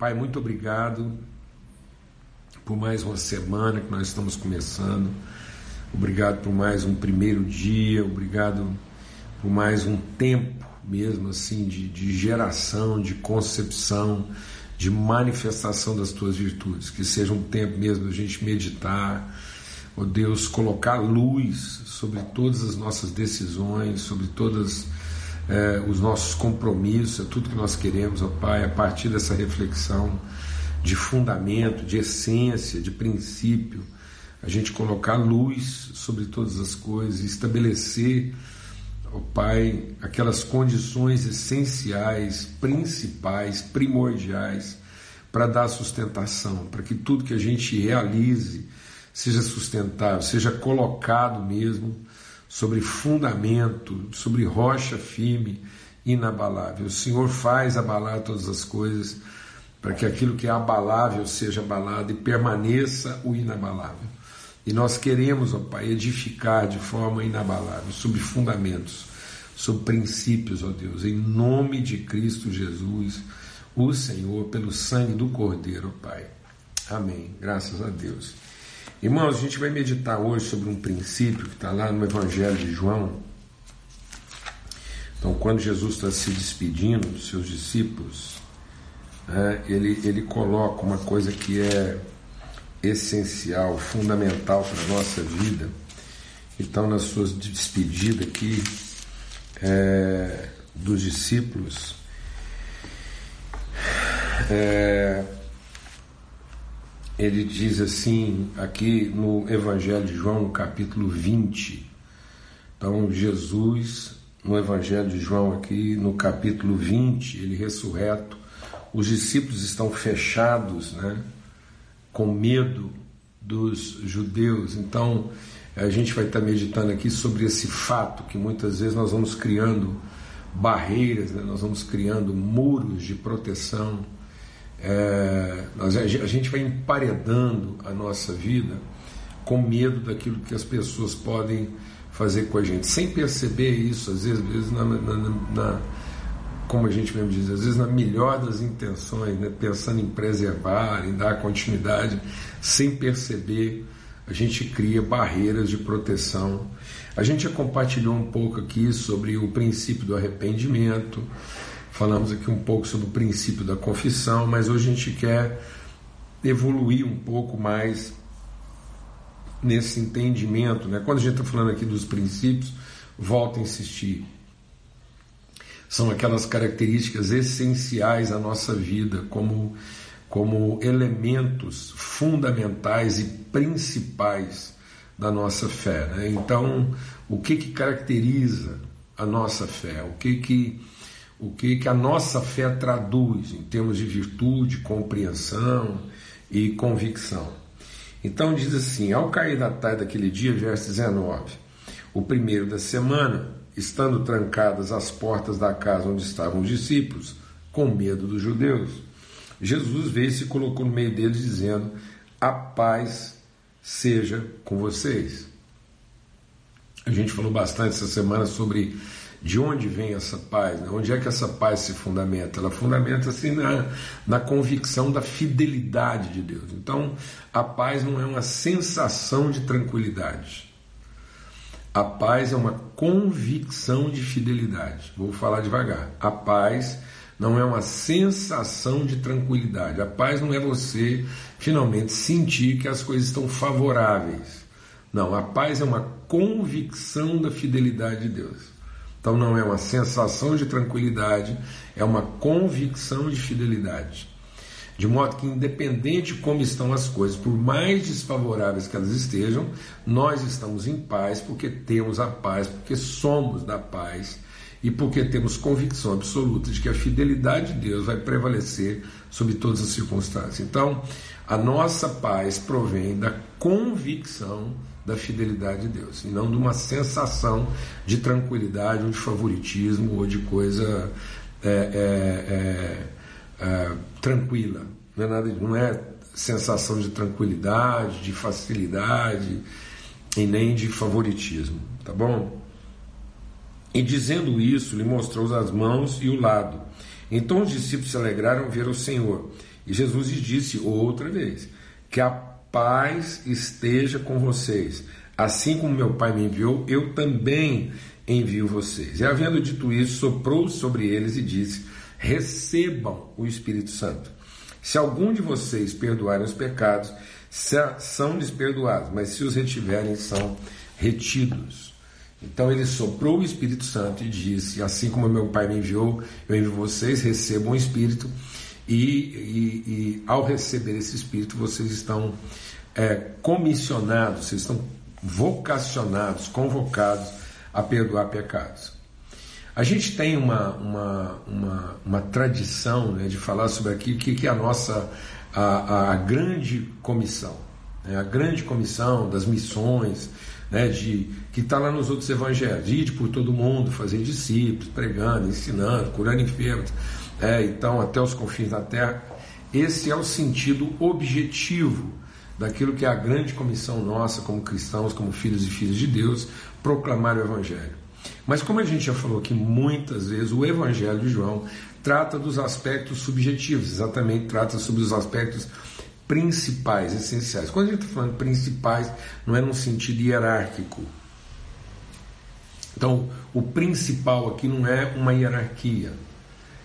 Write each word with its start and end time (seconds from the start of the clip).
Pai, 0.00 0.14
muito 0.14 0.38
obrigado 0.38 1.12
por 2.64 2.74
mais 2.74 3.02
uma 3.02 3.18
semana 3.18 3.82
que 3.82 3.90
nós 3.90 4.08
estamos 4.08 4.34
começando. 4.34 5.10
Obrigado 5.92 6.40
por 6.40 6.50
mais 6.50 6.84
um 6.84 6.94
primeiro 6.94 7.44
dia, 7.44 8.02
obrigado 8.02 8.66
por 9.42 9.50
mais 9.50 9.86
um 9.86 9.98
tempo 9.98 10.64
mesmo 10.82 11.28
assim 11.28 11.68
de, 11.68 11.86
de 11.86 12.16
geração, 12.16 12.98
de 12.98 13.16
concepção, 13.16 14.26
de 14.78 14.90
manifestação 14.90 15.94
das 15.94 16.12
tuas 16.12 16.34
virtudes. 16.34 16.88
Que 16.88 17.04
seja 17.04 17.34
um 17.34 17.42
tempo 17.42 17.76
mesmo 17.76 18.06
da 18.06 18.10
gente 18.10 18.42
meditar, 18.42 19.38
ó 19.94 20.00
oh 20.00 20.04
Deus, 20.06 20.48
colocar 20.48 20.96
luz 20.96 21.82
sobre 21.84 22.20
todas 22.34 22.64
as 22.64 22.74
nossas 22.74 23.10
decisões, 23.10 24.00
sobre 24.00 24.28
todas 24.28 24.86
é, 25.50 25.80
os 25.80 25.98
nossos 25.98 26.32
compromissos, 26.32 27.26
é 27.26 27.28
tudo 27.28 27.50
que 27.50 27.56
nós 27.56 27.74
queremos, 27.74 28.22
ó 28.22 28.28
Pai, 28.28 28.64
a 28.64 28.68
partir 28.68 29.08
dessa 29.08 29.34
reflexão 29.34 30.20
de 30.80 30.94
fundamento, 30.94 31.84
de 31.84 31.98
essência, 31.98 32.80
de 32.80 32.90
princípio, 32.90 33.82
a 34.40 34.48
gente 34.48 34.70
colocar 34.72 35.16
luz 35.16 35.90
sobre 35.94 36.26
todas 36.26 36.60
as 36.60 36.76
coisas, 36.76 37.20
estabelecer, 37.20 38.32
ó 39.12 39.18
Pai, 39.18 39.88
aquelas 40.00 40.44
condições 40.44 41.26
essenciais, 41.26 42.44
principais, 42.60 43.60
primordiais 43.60 44.78
para 45.32 45.48
dar 45.48 45.66
sustentação, 45.66 46.66
para 46.66 46.82
que 46.82 46.94
tudo 46.94 47.24
que 47.24 47.34
a 47.34 47.38
gente 47.38 47.78
realize 47.78 48.68
seja 49.12 49.42
sustentável, 49.42 50.22
seja 50.22 50.52
colocado 50.52 51.44
mesmo 51.44 51.96
sobre 52.50 52.80
fundamento, 52.80 54.08
sobre 54.10 54.44
rocha 54.44 54.98
firme, 54.98 55.62
inabalável. 56.04 56.86
O 56.86 56.90
Senhor 56.90 57.28
faz 57.28 57.76
abalar 57.76 58.22
todas 58.22 58.48
as 58.48 58.64
coisas 58.64 59.18
para 59.80 59.94
que 59.94 60.04
aquilo 60.04 60.34
que 60.34 60.48
é 60.48 60.50
abalável 60.50 61.24
seja 61.26 61.60
abalado 61.60 62.10
e 62.10 62.16
permaneça 62.16 63.20
o 63.24 63.36
inabalável. 63.36 64.08
E 64.66 64.72
nós 64.72 64.98
queremos, 64.98 65.54
ó 65.54 65.60
Pai, 65.60 65.90
edificar 65.90 66.66
de 66.66 66.78
forma 66.80 67.22
inabalável, 67.22 67.92
sobre 67.92 68.18
fundamentos, 68.18 69.06
sobre 69.54 69.84
princípios, 69.84 70.64
ó 70.64 70.70
Deus, 70.70 71.04
em 71.04 71.14
nome 71.14 71.80
de 71.80 71.98
Cristo 71.98 72.50
Jesus, 72.50 73.22
o 73.76 73.94
Senhor, 73.94 74.46
pelo 74.46 74.72
sangue 74.72 75.14
do 75.14 75.28
Cordeiro, 75.28 75.94
ó 75.96 76.08
Pai. 76.08 76.26
Amém. 76.90 77.30
Graças 77.40 77.80
a 77.80 77.88
Deus. 77.88 78.34
Irmãos, 79.02 79.36
a 79.36 79.40
gente 79.40 79.58
vai 79.58 79.70
meditar 79.70 80.20
hoje 80.20 80.44
sobre 80.44 80.68
um 80.68 80.74
princípio 80.74 81.48
que 81.48 81.54
está 81.54 81.72
lá 81.72 81.90
no 81.90 82.04
Evangelho 82.04 82.54
de 82.54 82.70
João. 82.70 83.22
Então, 85.18 85.32
quando 85.32 85.58
Jesus 85.58 85.94
está 85.94 86.10
se 86.10 86.30
despedindo 86.30 87.08
dos 87.08 87.28
seus 87.28 87.48
discípulos, 87.48 88.34
é, 89.26 89.72
ele, 89.72 89.98
ele 90.06 90.22
coloca 90.22 90.82
uma 90.82 90.98
coisa 90.98 91.32
que 91.32 91.62
é 91.62 91.98
essencial, 92.82 93.78
fundamental 93.78 94.62
para 94.62 94.82
a 94.82 94.98
nossa 94.98 95.22
vida. 95.22 95.70
Então, 96.58 96.86
na 96.86 96.98
sua 96.98 97.26
despedida 97.26 98.24
aqui 98.24 98.62
é, 99.62 100.50
dos 100.74 101.00
discípulos, 101.00 101.94
é, 104.50 105.24
ele 107.20 107.44
diz 107.44 107.82
assim, 107.82 108.48
aqui 108.56 109.12
no 109.14 109.44
Evangelho 109.46 110.06
de 110.06 110.14
João, 110.14 110.44
no 110.44 110.48
capítulo 110.48 111.06
20. 111.06 111.86
Então, 112.78 113.12
Jesus, 113.12 114.12
no 114.42 114.56
Evangelho 114.56 115.10
de 115.10 115.18
João, 115.18 115.52
aqui 115.52 115.96
no 115.96 116.14
capítulo 116.14 116.74
20, 116.74 117.36
ele 117.36 117.56
ressurreto, 117.56 118.38
os 118.90 119.06
discípulos 119.06 119.62
estão 119.62 119.90
fechados, 119.90 120.94
né, 120.94 121.22
com 122.10 122.32
medo 122.32 122.90
dos 123.38 123.98
judeus. 124.02 124.74
Então, 124.74 125.30
a 125.76 125.90
gente 125.90 126.14
vai 126.14 126.24
estar 126.24 126.40
meditando 126.40 126.90
aqui 126.90 127.10
sobre 127.10 127.44
esse 127.44 127.66
fato 127.66 128.22
que 128.24 128.38
muitas 128.38 128.80
vezes 128.80 128.94
nós 128.94 129.12
vamos 129.12 129.34
criando 129.34 129.94
barreiras, 130.54 131.32
né, 131.32 131.42
nós 131.42 131.60
vamos 131.60 131.82
criando 131.82 132.32
muros 132.32 133.02
de 133.02 133.14
proteção 133.14 134.00
é, 134.82 135.64
nós, 135.76 135.96
a 135.96 136.06
gente 136.06 136.48
vai 136.48 136.60
emparedando 136.60 137.76
a 137.84 137.90
nossa 137.90 138.32
vida 138.32 138.76
com 139.44 139.60
medo 139.60 140.00
daquilo 140.00 140.38
que 140.40 140.54
as 140.54 140.64
pessoas 140.64 141.14
podem 141.14 141.68
fazer 142.10 142.44
com 142.44 142.58
a 142.58 142.62
gente, 142.62 142.86
sem 142.86 143.10
perceber 143.10 143.70
isso, 143.70 144.10
às 144.10 144.24
vezes, 144.24 144.42
às 144.42 144.52
vezes 144.52 144.72
na, 144.72 144.84
na, 144.84 145.16
na, 145.54 145.80
como 146.68 146.86
a 146.86 146.90
gente 146.90 147.16
mesmo 147.16 147.30
diz, 147.30 147.50
às 147.50 147.60
vezes 147.60 147.76
na 147.76 147.86
melhor 147.86 148.44
das 148.44 148.60
intenções, 148.60 149.38
né, 149.38 149.50
pensando 149.58 150.00
em 150.00 150.06
preservar, 150.06 151.06
em 151.06 151.14
dar 151.14 151.40
continuidade, 151.40 152.20
sem 152.60 152.96
perceber, 152.96 153.86
a 154.26 154.32
gente 154.32 154.64
cria 154.66 155.02
barreiras 155.02 155.68
de 155.68 155.76
proteção. 155.78 156.70
A 157.16 157.22
gente 157.24 157.42
já 157.42 157.50
compartilhou 157.50 158.14
um 158.14 158.30
pouco 158.30 158.60
aqui 158.60 158.92
sobre 158.92 159.36
o 159.36 159.48
princípio 159.48 160.06
do 160.06 160.16
arrependimento, 160.16 161.20
Falamos 162.00 162.32
aqui 162.32 162.50
um 162.50 162.58
pouco 162.58 162.88
sobre 162.88 163.08
o 163.08 163.10
princípio 163.10 163.62
da 163.62 163.76
confissão, 163.76 164.46
mas 164.46 164.70
hoje 164.70 164.88
a 164.88 164.94
gente 164.94 165.10
quer 165.10 165.60
evoluir 166.42 167.04
um 167.04 167.18
pouco 167.18 167.58
mais 167.58 168.14
nesse 169.62 170.00
entendimento. 170.00 170.88
Né? 170.88 171.02
Quando 171.04 171.18
a 171.18 171.20
gente 171.20 171.32
está 171.32 171.44
falando 171.44 171.72
aqui 171.72 171.84
dos 171.84 172.06
princípios, 172.06 172.72
volto 173.18 173.60
a 173.60 173.62
insistir. 173.62 174.24
São 175.90 176.10
aquelas 176.10 176.46
características 176.46 177.32
essenciais 177.32 178.32
à 178.32 178.38
nossa 178.38 178.74
vida, 178.74 179.26
como, 179.28 179.76
como 180.26 180.80
elementos 180.82 181.92
fundamentais 181.94 183.20
e 183.20 183.24
principais 183.52 184.74
da 185.18 185.30
nossa 185.30 185.68
fé. 185.68 186.06
Né? 186.06 186.30
Então, 186.30 186.94
o 187.28 187.38
que, 187.42 187.56
que 187.56 187.72
caracteriza 187.72 188.80
a 189.18 189.26
nossa 189.26 189.66
fé? 189.66 190.02
O 190.02 190.14
que, 190.14 190.36
que 190.36 190.80
o 191.40 191.50
que, 191.50 191.76
que 191.76 191.88
a 191.88 191.94
nossa 191.94 192.40
fé 192.40 192.68
traduz 192.68 193.52
em 193.52 193.62
termos 193.62 193.96
de 193.96 194.04
virtude, 194.04 194.78
compreensão 194.78 195.98
e 196.50 196.70
convicção. 196.70 197.50
Então 198.22 198.54
diz 198.54 198.74
assim: 198.74 199.12
ao 199.12 199.30
cair 199.30 199.58
da 199.58 199.70
tarde 199.70 200.04
daquele 200.04 200.30
dia, 200.30 200.52
verso 200.52 200.88
19, 200.88 201.54
o 202.12 202.20
primeiro 202.20 202.66
da 202.66 202.78
semana, 202.78 203.48
estando 203.74 204.20
trancadas 204.24 204.92
as 204.92 205.10
portas 205.10 205.58
da 205.58 205.72
casa 205.72 206.08
onde 206.08 206.22
estavam 206.22 206.60
os 206.60 206.68
discípulos, 206.68 207.36
com 207.72 207.86
medo 207.86 208.26
dos 208.26 208.42
judeus, 208.42 208.90
Jesus 209.60 210.10
veio 210.10 210.28
e 210.28 210.32
se 210.32 210.46
colocou 210.46 210.84
no 210.84 210.92
meio 210.92 211.14
deles, 211.14 211.38
dizendo: 211.38 211.92
A 212.38 212.52
paz 212.52 213.38
seja 213.80 214.46
com 214.64 214.76
vocês. 214.76 215.48
A 217.06 217.10
gente 217.10 217.32
falou 217.32 217.50
bastante 217.50 217.94
essa 217.94 218.06
semana 218.06 218.44
sobre 218.44 218.98
de 219.42 219.58
onde 219.58 219.88
vem 219.88 220.14
essa 220.14 220.36
paz? 220.36 220.80
Né? 220.80 220.88
Onde 220.90 221.12
é 221.12 221.18
que 221.18 221.28
essa 221.28 221.48
paz 221.48 221.80
se 221.80 221.94
fundamenta? 221.94 222.60
Ela 222.60 222.70
fundamenta-se 222.70 223.50
na, 223.50 223.86
na 224.26 224.38
convicção 224.38 225.10
da 225.10 225.22
fidelidade 225.22 226.28
de 226.28 226.42
Deus. 226.42 226.72
Então, 226.72 227.14
a 227.52 227.62
paz 227.62 228.04
não 228.04 228.20
é 228.20 228.24
uma 228.24 228.42
sensação 228.42 229.50
de 229.50 229.60
tranquilidade. 229.60 230.70
A 231.92 232.04
paz 232.04 232.52
é 232.52 232.56
uma 232.56 232.72
convicção 232.94 234.10
de 234.10 234.22
fidelidade. 234.22 235.12
Vou 235.16 235.32
falar 235.32 235.60
devagar. 235.60 236.10
A 236.20 236.30
paz 236.30 236.98
não 237.38 237.58
é 237.58 237.64
uma 237.64 237.80
sensação 237.80 239.04
de 239.06 239.16
tranquilidade. 239.16 240.00
A 240.00 240.06
paz 240.06 240.40
não 240.42 240.52
é 240.52 240.60
você 240.60 241.24
finalmente 241.58 242.12
sentir 242.12 242.78
que 242.78 242.86
as 242.86 243.02
coisas 243.02 243.28
estão 243.28 243.48
favoráveis. 243.48 244.66
Não, 245.12 245.34
a 245.34 245.42
paz 245.42 245.80
é 245.80 245.84
uma 245.84 246.02
convicção 246.28 247.38
da 247.38 247.50
fidelidade 247.50 248.28
de 248.28 248.28
Deus. 248.28 248.79
Então 249.20 249.36
não 249.36 249.56
é 249.56 249.62
uma 249.62 249.76
sensação 249.76 250.56
de 250.56 250.64
tranquilidade, 250.66 251.56
é 251.94 252.02
uma 252.02 252.22
convicção 252.22 253.28
de 253.28 253.36
fidelidade. 253.36 254.28
De 254.96 255.06
modo 255.06 255.36
que, 255.36 255.46
independente 255.46 256.34
de 256.34 256.40
como 256.40 256.60
estão 256.60 256.92
as 256.92 257.08
coisas, 257.08 257.36
por 257.36 257.56
mais 257.56 258.06
desfavoráveis 258.06 258.86
que 258.86 258.96
elas 258.96 259.10
estejam, 259.10 259.66
nós 260.06 260.42
estamos 260.42 260.86
em 260.86 260.96
paz 260.96 261.40
porque 261.40 261.70
temos 261.70 262.20
a 262.20 262.26
paz, 262.26 262.66
porque 262.66 262.96
somos 262.96 263.62
da 263.62 263.78
paz 263.78 264.40
e 264.82 264.90
porque 264.90 265.24
temos 265.24 265.56
convicção 265.56 266.14
absoluta 266.14 266.70
de 266.70 266.80
que 266.80 266.88
a 266.88 266.94
fidelidade 266.94 267.74
de 267.74 267.88
Deus 267.88 268.06
vai 268.06 268.16
prevalecer 268.16 269.04
sobre 269.30 269.54
todas 269.54 269.80
as 269.80 269.88
circunstâncias. 269.88 270.60
Então, 270.60 271.02
a 271.46 271.56
nossa 271.56 272.08
paz 272.08 272.58
provém 272.58 273.18
da 273.18 273.34
convicção 273.58 274.74
da 275.04 275.16
fidelidade 275.16 275.82
de 275.82 276.00
Deus, 276.00 276.24
e 276.24 276.28
não 276.28 276.50
de 276.50 276.56
uma 276.56 276.74
sensação 276.74 277.68
de 278.06 278.18
tranquilidade 278.18 279.02
ou 279.02 279.10
de 279.10 279.16
favoritismo 279.16 280.18
ou 280.18 280.26
de 280.26 280.38
coisa 280.38 281.10
é, 281.62 281.68
é, 281.68 283.62
é, 283.62 283.64
é, 283.64 283.92
tranquila. 284.20 284.86
Não 285.16 285.24
é, 285.24 285.28
nada, 285.28 285.48
não 285.60 285.76
é 285.76 286.00
sensação 286.34 287.00
de 287.00 287.10
tranquilidade, 287.10 288.22
de 288.22 288.32
facilidade 288.32 289.60
e 290.36 290.46
nem 290.46 290.74
de 290.74 290.88
favoritismo, 290.88 291.80
tá 292.04 292.12
bom? 292.12 292.60
E 293.92 294.02
dizendo 294.02 294.60
isso, 294.60 294.96
lhe 294.96 295.02
mostrou 295.02 295.52
as 295.54 295.70
mãos 295.70 296.18
e 296.22 296.28
o 296.28 296.40
lado. 296.40 296.80
Então 297.30 297.62
os 297.62 297.70
discípulos 297.70 298.10
se 298.10 298.16
alegraram 298.16 298.70
ver 298.70 298.86
o 298.86 298.94
Senhor. 298.94 299.50
E 299.86 299.92
Jesus 299.92 300.28
lhes 300.28 300.40
disse 300.40 300.78
outra 300.78 301.28
vez: 301.28 301.68
Que 302.08 302.20
a 302.20 302.49
paz 302.70 303.42
esteja 303.46 304.18
com 304.18 304.38
vocês. 304.38 305.04
Assim 305.36 305.78
como 305.78 305.94
meu 305.94 306.14
Pai 306.14 306.34
me 306.34 306.44
enviou, 306.44 306.84
eu 306.86 307.14
também 307.14 307.92
envio 308.26 308.66
vocês. 308.66 309.20
E 309.20 309.24
havendo 309.24 309.60
dito 309.60 309.92
isso, 309.92 310.18
soprou 310.18 310.68
sobre 310.68 311.06
eles 311.06 311.36
e 311.36 311.42
disse: 311.42 311.86
Recebam 312.18 313.30
o 313.36 313.46
Espírito 313.46 313.90
Santo. 313.90 314.30
Se 314.82 314.98
algum 314.98 315.32
de 315.32 315.42
vocês 315.42 315.92
perdoarem 315.92 316.44
os 316.44 316.52
pecados, 316.52 317.12
são 317.50 318.38
lhes 318.38 318.50
perdoados, 318.50 319.10
mas 319.12 319.30
se 319.30 319.44
os 319.44 319.54
retiverem, 319.54 320.14
são 320.14 320.56
retidos. 320.96 321.90
Então 322.42 322.72
ele 322.72 322.86
soprou 322.86 323.38
o 323.38 323.44
Espírito 323.44 323.84
Santo 323.84 324.24
e 324.24 324.28
disse: 324.28 324.82
Assim 324.82 325.10
como 325.10 325.28
meu 325.28 325.48
Pai 325.48 325.68
me 325.68 325.76
enviou, 325.78 326.22
eu 326.48 326.56
envio 326.56 326.72
vocês, 326.72 327.20
recebam 327.22 327.72
o 327.72 327.76
Espírito, 327.76 328.30
e, 328.90 328.94
e, 328.94 329.84
e 329.86 330.24
ao 330.26 330.44
receber 330.44 330.96
esse 330.96 331.14
Espírito, 331.14 331.56
vocês 331.56 331.90
estão 331.92 332.34
é, 332.94 333.14
comissionados, 333.40 334.46
vocês 334.46 334.62
estão 334.62 334.80
vocacionados, 335.22 336.48
convocados 336.48 337.28
a 337.72 337.82
perdoar 337.82 338.26
pecados. 338.26 338.92
A 339.76 339.84
gente 339.84 340.16
tem 340.16 340.36
uma, 340.36 340.70
uma, 340.70 341.42
uma, 341.46 341.96
uma 342.04 342.20
tradição 342.20 343.12
né, 343.12 343.28
de 343.28 343.36
falar 343.36 343.68
sobre 343.68 343.92
aqui 343.92 344.16
que, 344.16 344.34
que 344.34 344.46
é 344.48 344.50
a 344.50 344.54
nossa 344.54 345.08
a, 345.54 346.12
a 346.12 346.16
grande 346.16 346.92
comissão, 347.00 347.56
né, 348.04 348.16
a 348.16 348.22
grande 348.24 348.64
comissão 348.64 349.30
das 349.30 349.44
missões, 349.44 350.30
né, 350.68 350.88
de, 350.88 351.30
que 351.52 351.60
está 351.60 351.78
lá 351.78 351.92
nos 351.92 352.10
outros 352.10 352.28
evangelhos, 352.28 352.88
ir 352.88 353.12
por 353.12 353.28
todo 353.28 353.52
mundo, 353.52 353.90
fazer 353.90 354.18
discípulos, 354.18 354.88
pregando, 354.88 355.48
ensinando, 355.48 356.10
curando 356.10 356.42
enfermos, 356.42 356.92
é, 357.40 357.62
então 357.64 358.00
até 358.00 358.20
os 358.20 358.34
confins 358.34 358.70
da 358.70 358.80
terra. 358.80 359.22
Esse 359.72 360.10
é 360.10 360.16
o 360.16 360.24
sentido 360.24 360.92
objetivo 360.98 362.10
daquilo 362.58 362.92
que 362.92 363.06
é 363.06 363.08
a 363.08 363.14
grande 363.14 363.54
comissão 363.54 364.04
nossa 364.04 364.42
como 364.42 364.60
cristãos, 364.60 365.12
como 365.12 365.32
filhos 365.32 365.64
e 365.66 365.70
filhas 365.70 365.96
de 365.96 366.06
Deus, 366.06 366.48
proclamar 366.82 367.36
o 367.36 367.40
Evangelho. 367.40 367.98
Mas 368.46 368.62
como 368.62 368.80
a 368.80 368.84
gente 368.84 369.04
já 369.04 369.14
falou 369.14 369.38
aqui 369.38 369.54
muitas 369.54 370.28
vezes, 370.28 370.52
o 370.52 370.66
Evangelho 370.66 371.20
de 371.20 371.28
João 371.28 371.64
trata 372.02 372.38
dos 372.38 372.58
aspectos 372.58 373.18
subjetivos, 373.18 373.92
exatamente 373.92 374.46
trata 374.46 374.78
sobre 374.78 375.02
os 375.02 375.12
aspectos 375.12 375.68
principais, 376.28 377.14
essenciais. 377.14 377.70
Quando 377.70 377.88
a 377.88 377.90
gente 377.92 378.02
está 378.02 378.14
falando 378.14 378.36
principais, 378.36 379.10
não 379.46 379.56
é 379.56 379.60
num 379.60 379.72
sentido 379.72 380.20
hierárquico. 380.20 381.02
Então, 382.96 383.30
o 383.54 383.62
principal 383.62 384.48
aqui 384.50 384.68
não 384.68 384.86
é 384.86 385.06
uma 385.16 385.32
hierarquia, 385.32 386.12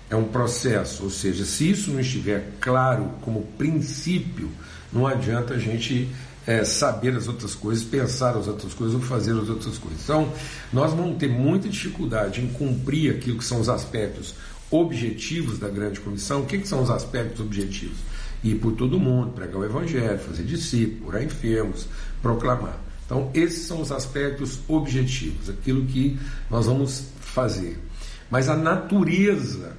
é 0.10 0.16
um 0.16 0.26
processo. 0.26 1.04
Ou 1.04 1.10
seja, 1.10 1.46
se 1.46 1.70
isso 1.70 1.92
não 1.92 2.00
estiver 2.00 2.52
claro 2.60 3.10
como 3.22 3.44
princípio, 3.58 4.50
não 4.92 5.08
adianta 5.08 5.56
a 5.56 5.60
gente 5.60 6.10
é, 6.48 6.64
saber 6.64 7.16
as 7.16 7.28
outras 7.28 7.56
coisas, 7.56 7.84
pensar 7.84 8.38
as 8.38 8.48
outras 8.48 8.74
coisas 8.74 8.96
ou 8.96 9.02
fazer 9.02 9.32
as 9.32 9.50
outras 9.50 9.78
coisas. 9.78 10.02
Então, 10.04 10.32
nós 10.72 10.94
vamos 10.94 11.18
ter 11.18 11.28
muita 11.28 11.68
dificuldade 11.68 12.42
em 12.42 12.48
cumprir 12.48 13.16
aquilo 13.16 13.38
que 13.38 13.46
são 13.46 13.60
os 13.60 13.70
aspectos 13.70 14.36
objetivos 14.70 15.60
da 15.60 15.70
grande 15.70 16.00
comissão. 16.00 16.42
O 16.42 16.46
que, 16.46 16.60
que 16.60 16.68
são 16.68 16.82
os 16.82 16.90
aspectos 16.90 17.40
objetivos? 17.40 17.98
Ir 18.44 18.56
por 18.56 18.74
todo 18.74 19.00
mundo, 19.00 19.32
pregar 19.32 19.58
o 19.58 19.66
evangelho, 19.66 20.20
fazer 20.20 20.44
discípulos, 20.44 21.06
curar 21.06 21.24
enfermos, 21.24 21.88
proclamar. 22.22 22.80
Então, 23.06 23.30
esses 23.34 23.68
são 23.68 23.82
os 23.82 23.92
aspectos 23.92 24.60
objetivos, 24.68 25.50
aquilo 25.50 25.86
que 25.86 26.18
nós 26.50 26.66
vamos 26.66 27.06
fazer. 27.20 27.80
Mas 28.30 28.50
a 28.50 28.56
natureza 28.56 29.74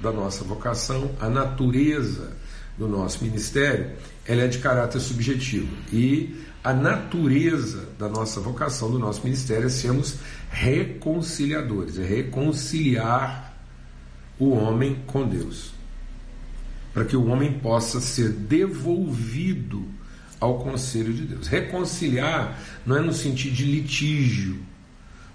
da 0.00 0.12
nossa 0.12 0.44
vocação, 0.44 1.10
a 1.20 1.28
natureza 1.28 2.32
do 2.76 2.88
nosso 2.88 3.22
ministério, 3.22 3.92
ela 4.26 4.42
é 4.42 4.48
de 4.48 4.58
caráter 4.58 5.00
subjetivo. 5.00 5.68
E 5.92 6.44
a 6.62 6.72
natureza 6.72 7.88
da 7.98 8.08
nossa 8.08 8.40
vocação, 8.40 8.90
do 8.90 8.98
nosso 8.98 9.22
ministério, 9.22 9.66
é 9.66 9.70
sermos 9.70 10.16
reconciliadores, 10.50 11.98
é 11.98 12.04
reconciliar 12.04 13.54
o 14.38 14.50
homem 14.50 15.02
com 15.06 15.26
Deus. 15.28 15.72
Para 16.92 17.04
que 17.04 17.16
o 17.16 17.26
homem 17.26 17.52
possa 17.58 18.00
ser 18.00 18.30
devolvido 18.30 19.84
ao 20.40 20.58
conselho 20.58 21.12
de 21.12 21.22
Deus. 21.22 21.48
Reconciliar 21.48 22.58
não 22.84 22.96
é 22.96 23.00
no 23.00 23.12
sentido 23.12 23.54
de 23.54 23.64
litígio. 23.64 24.58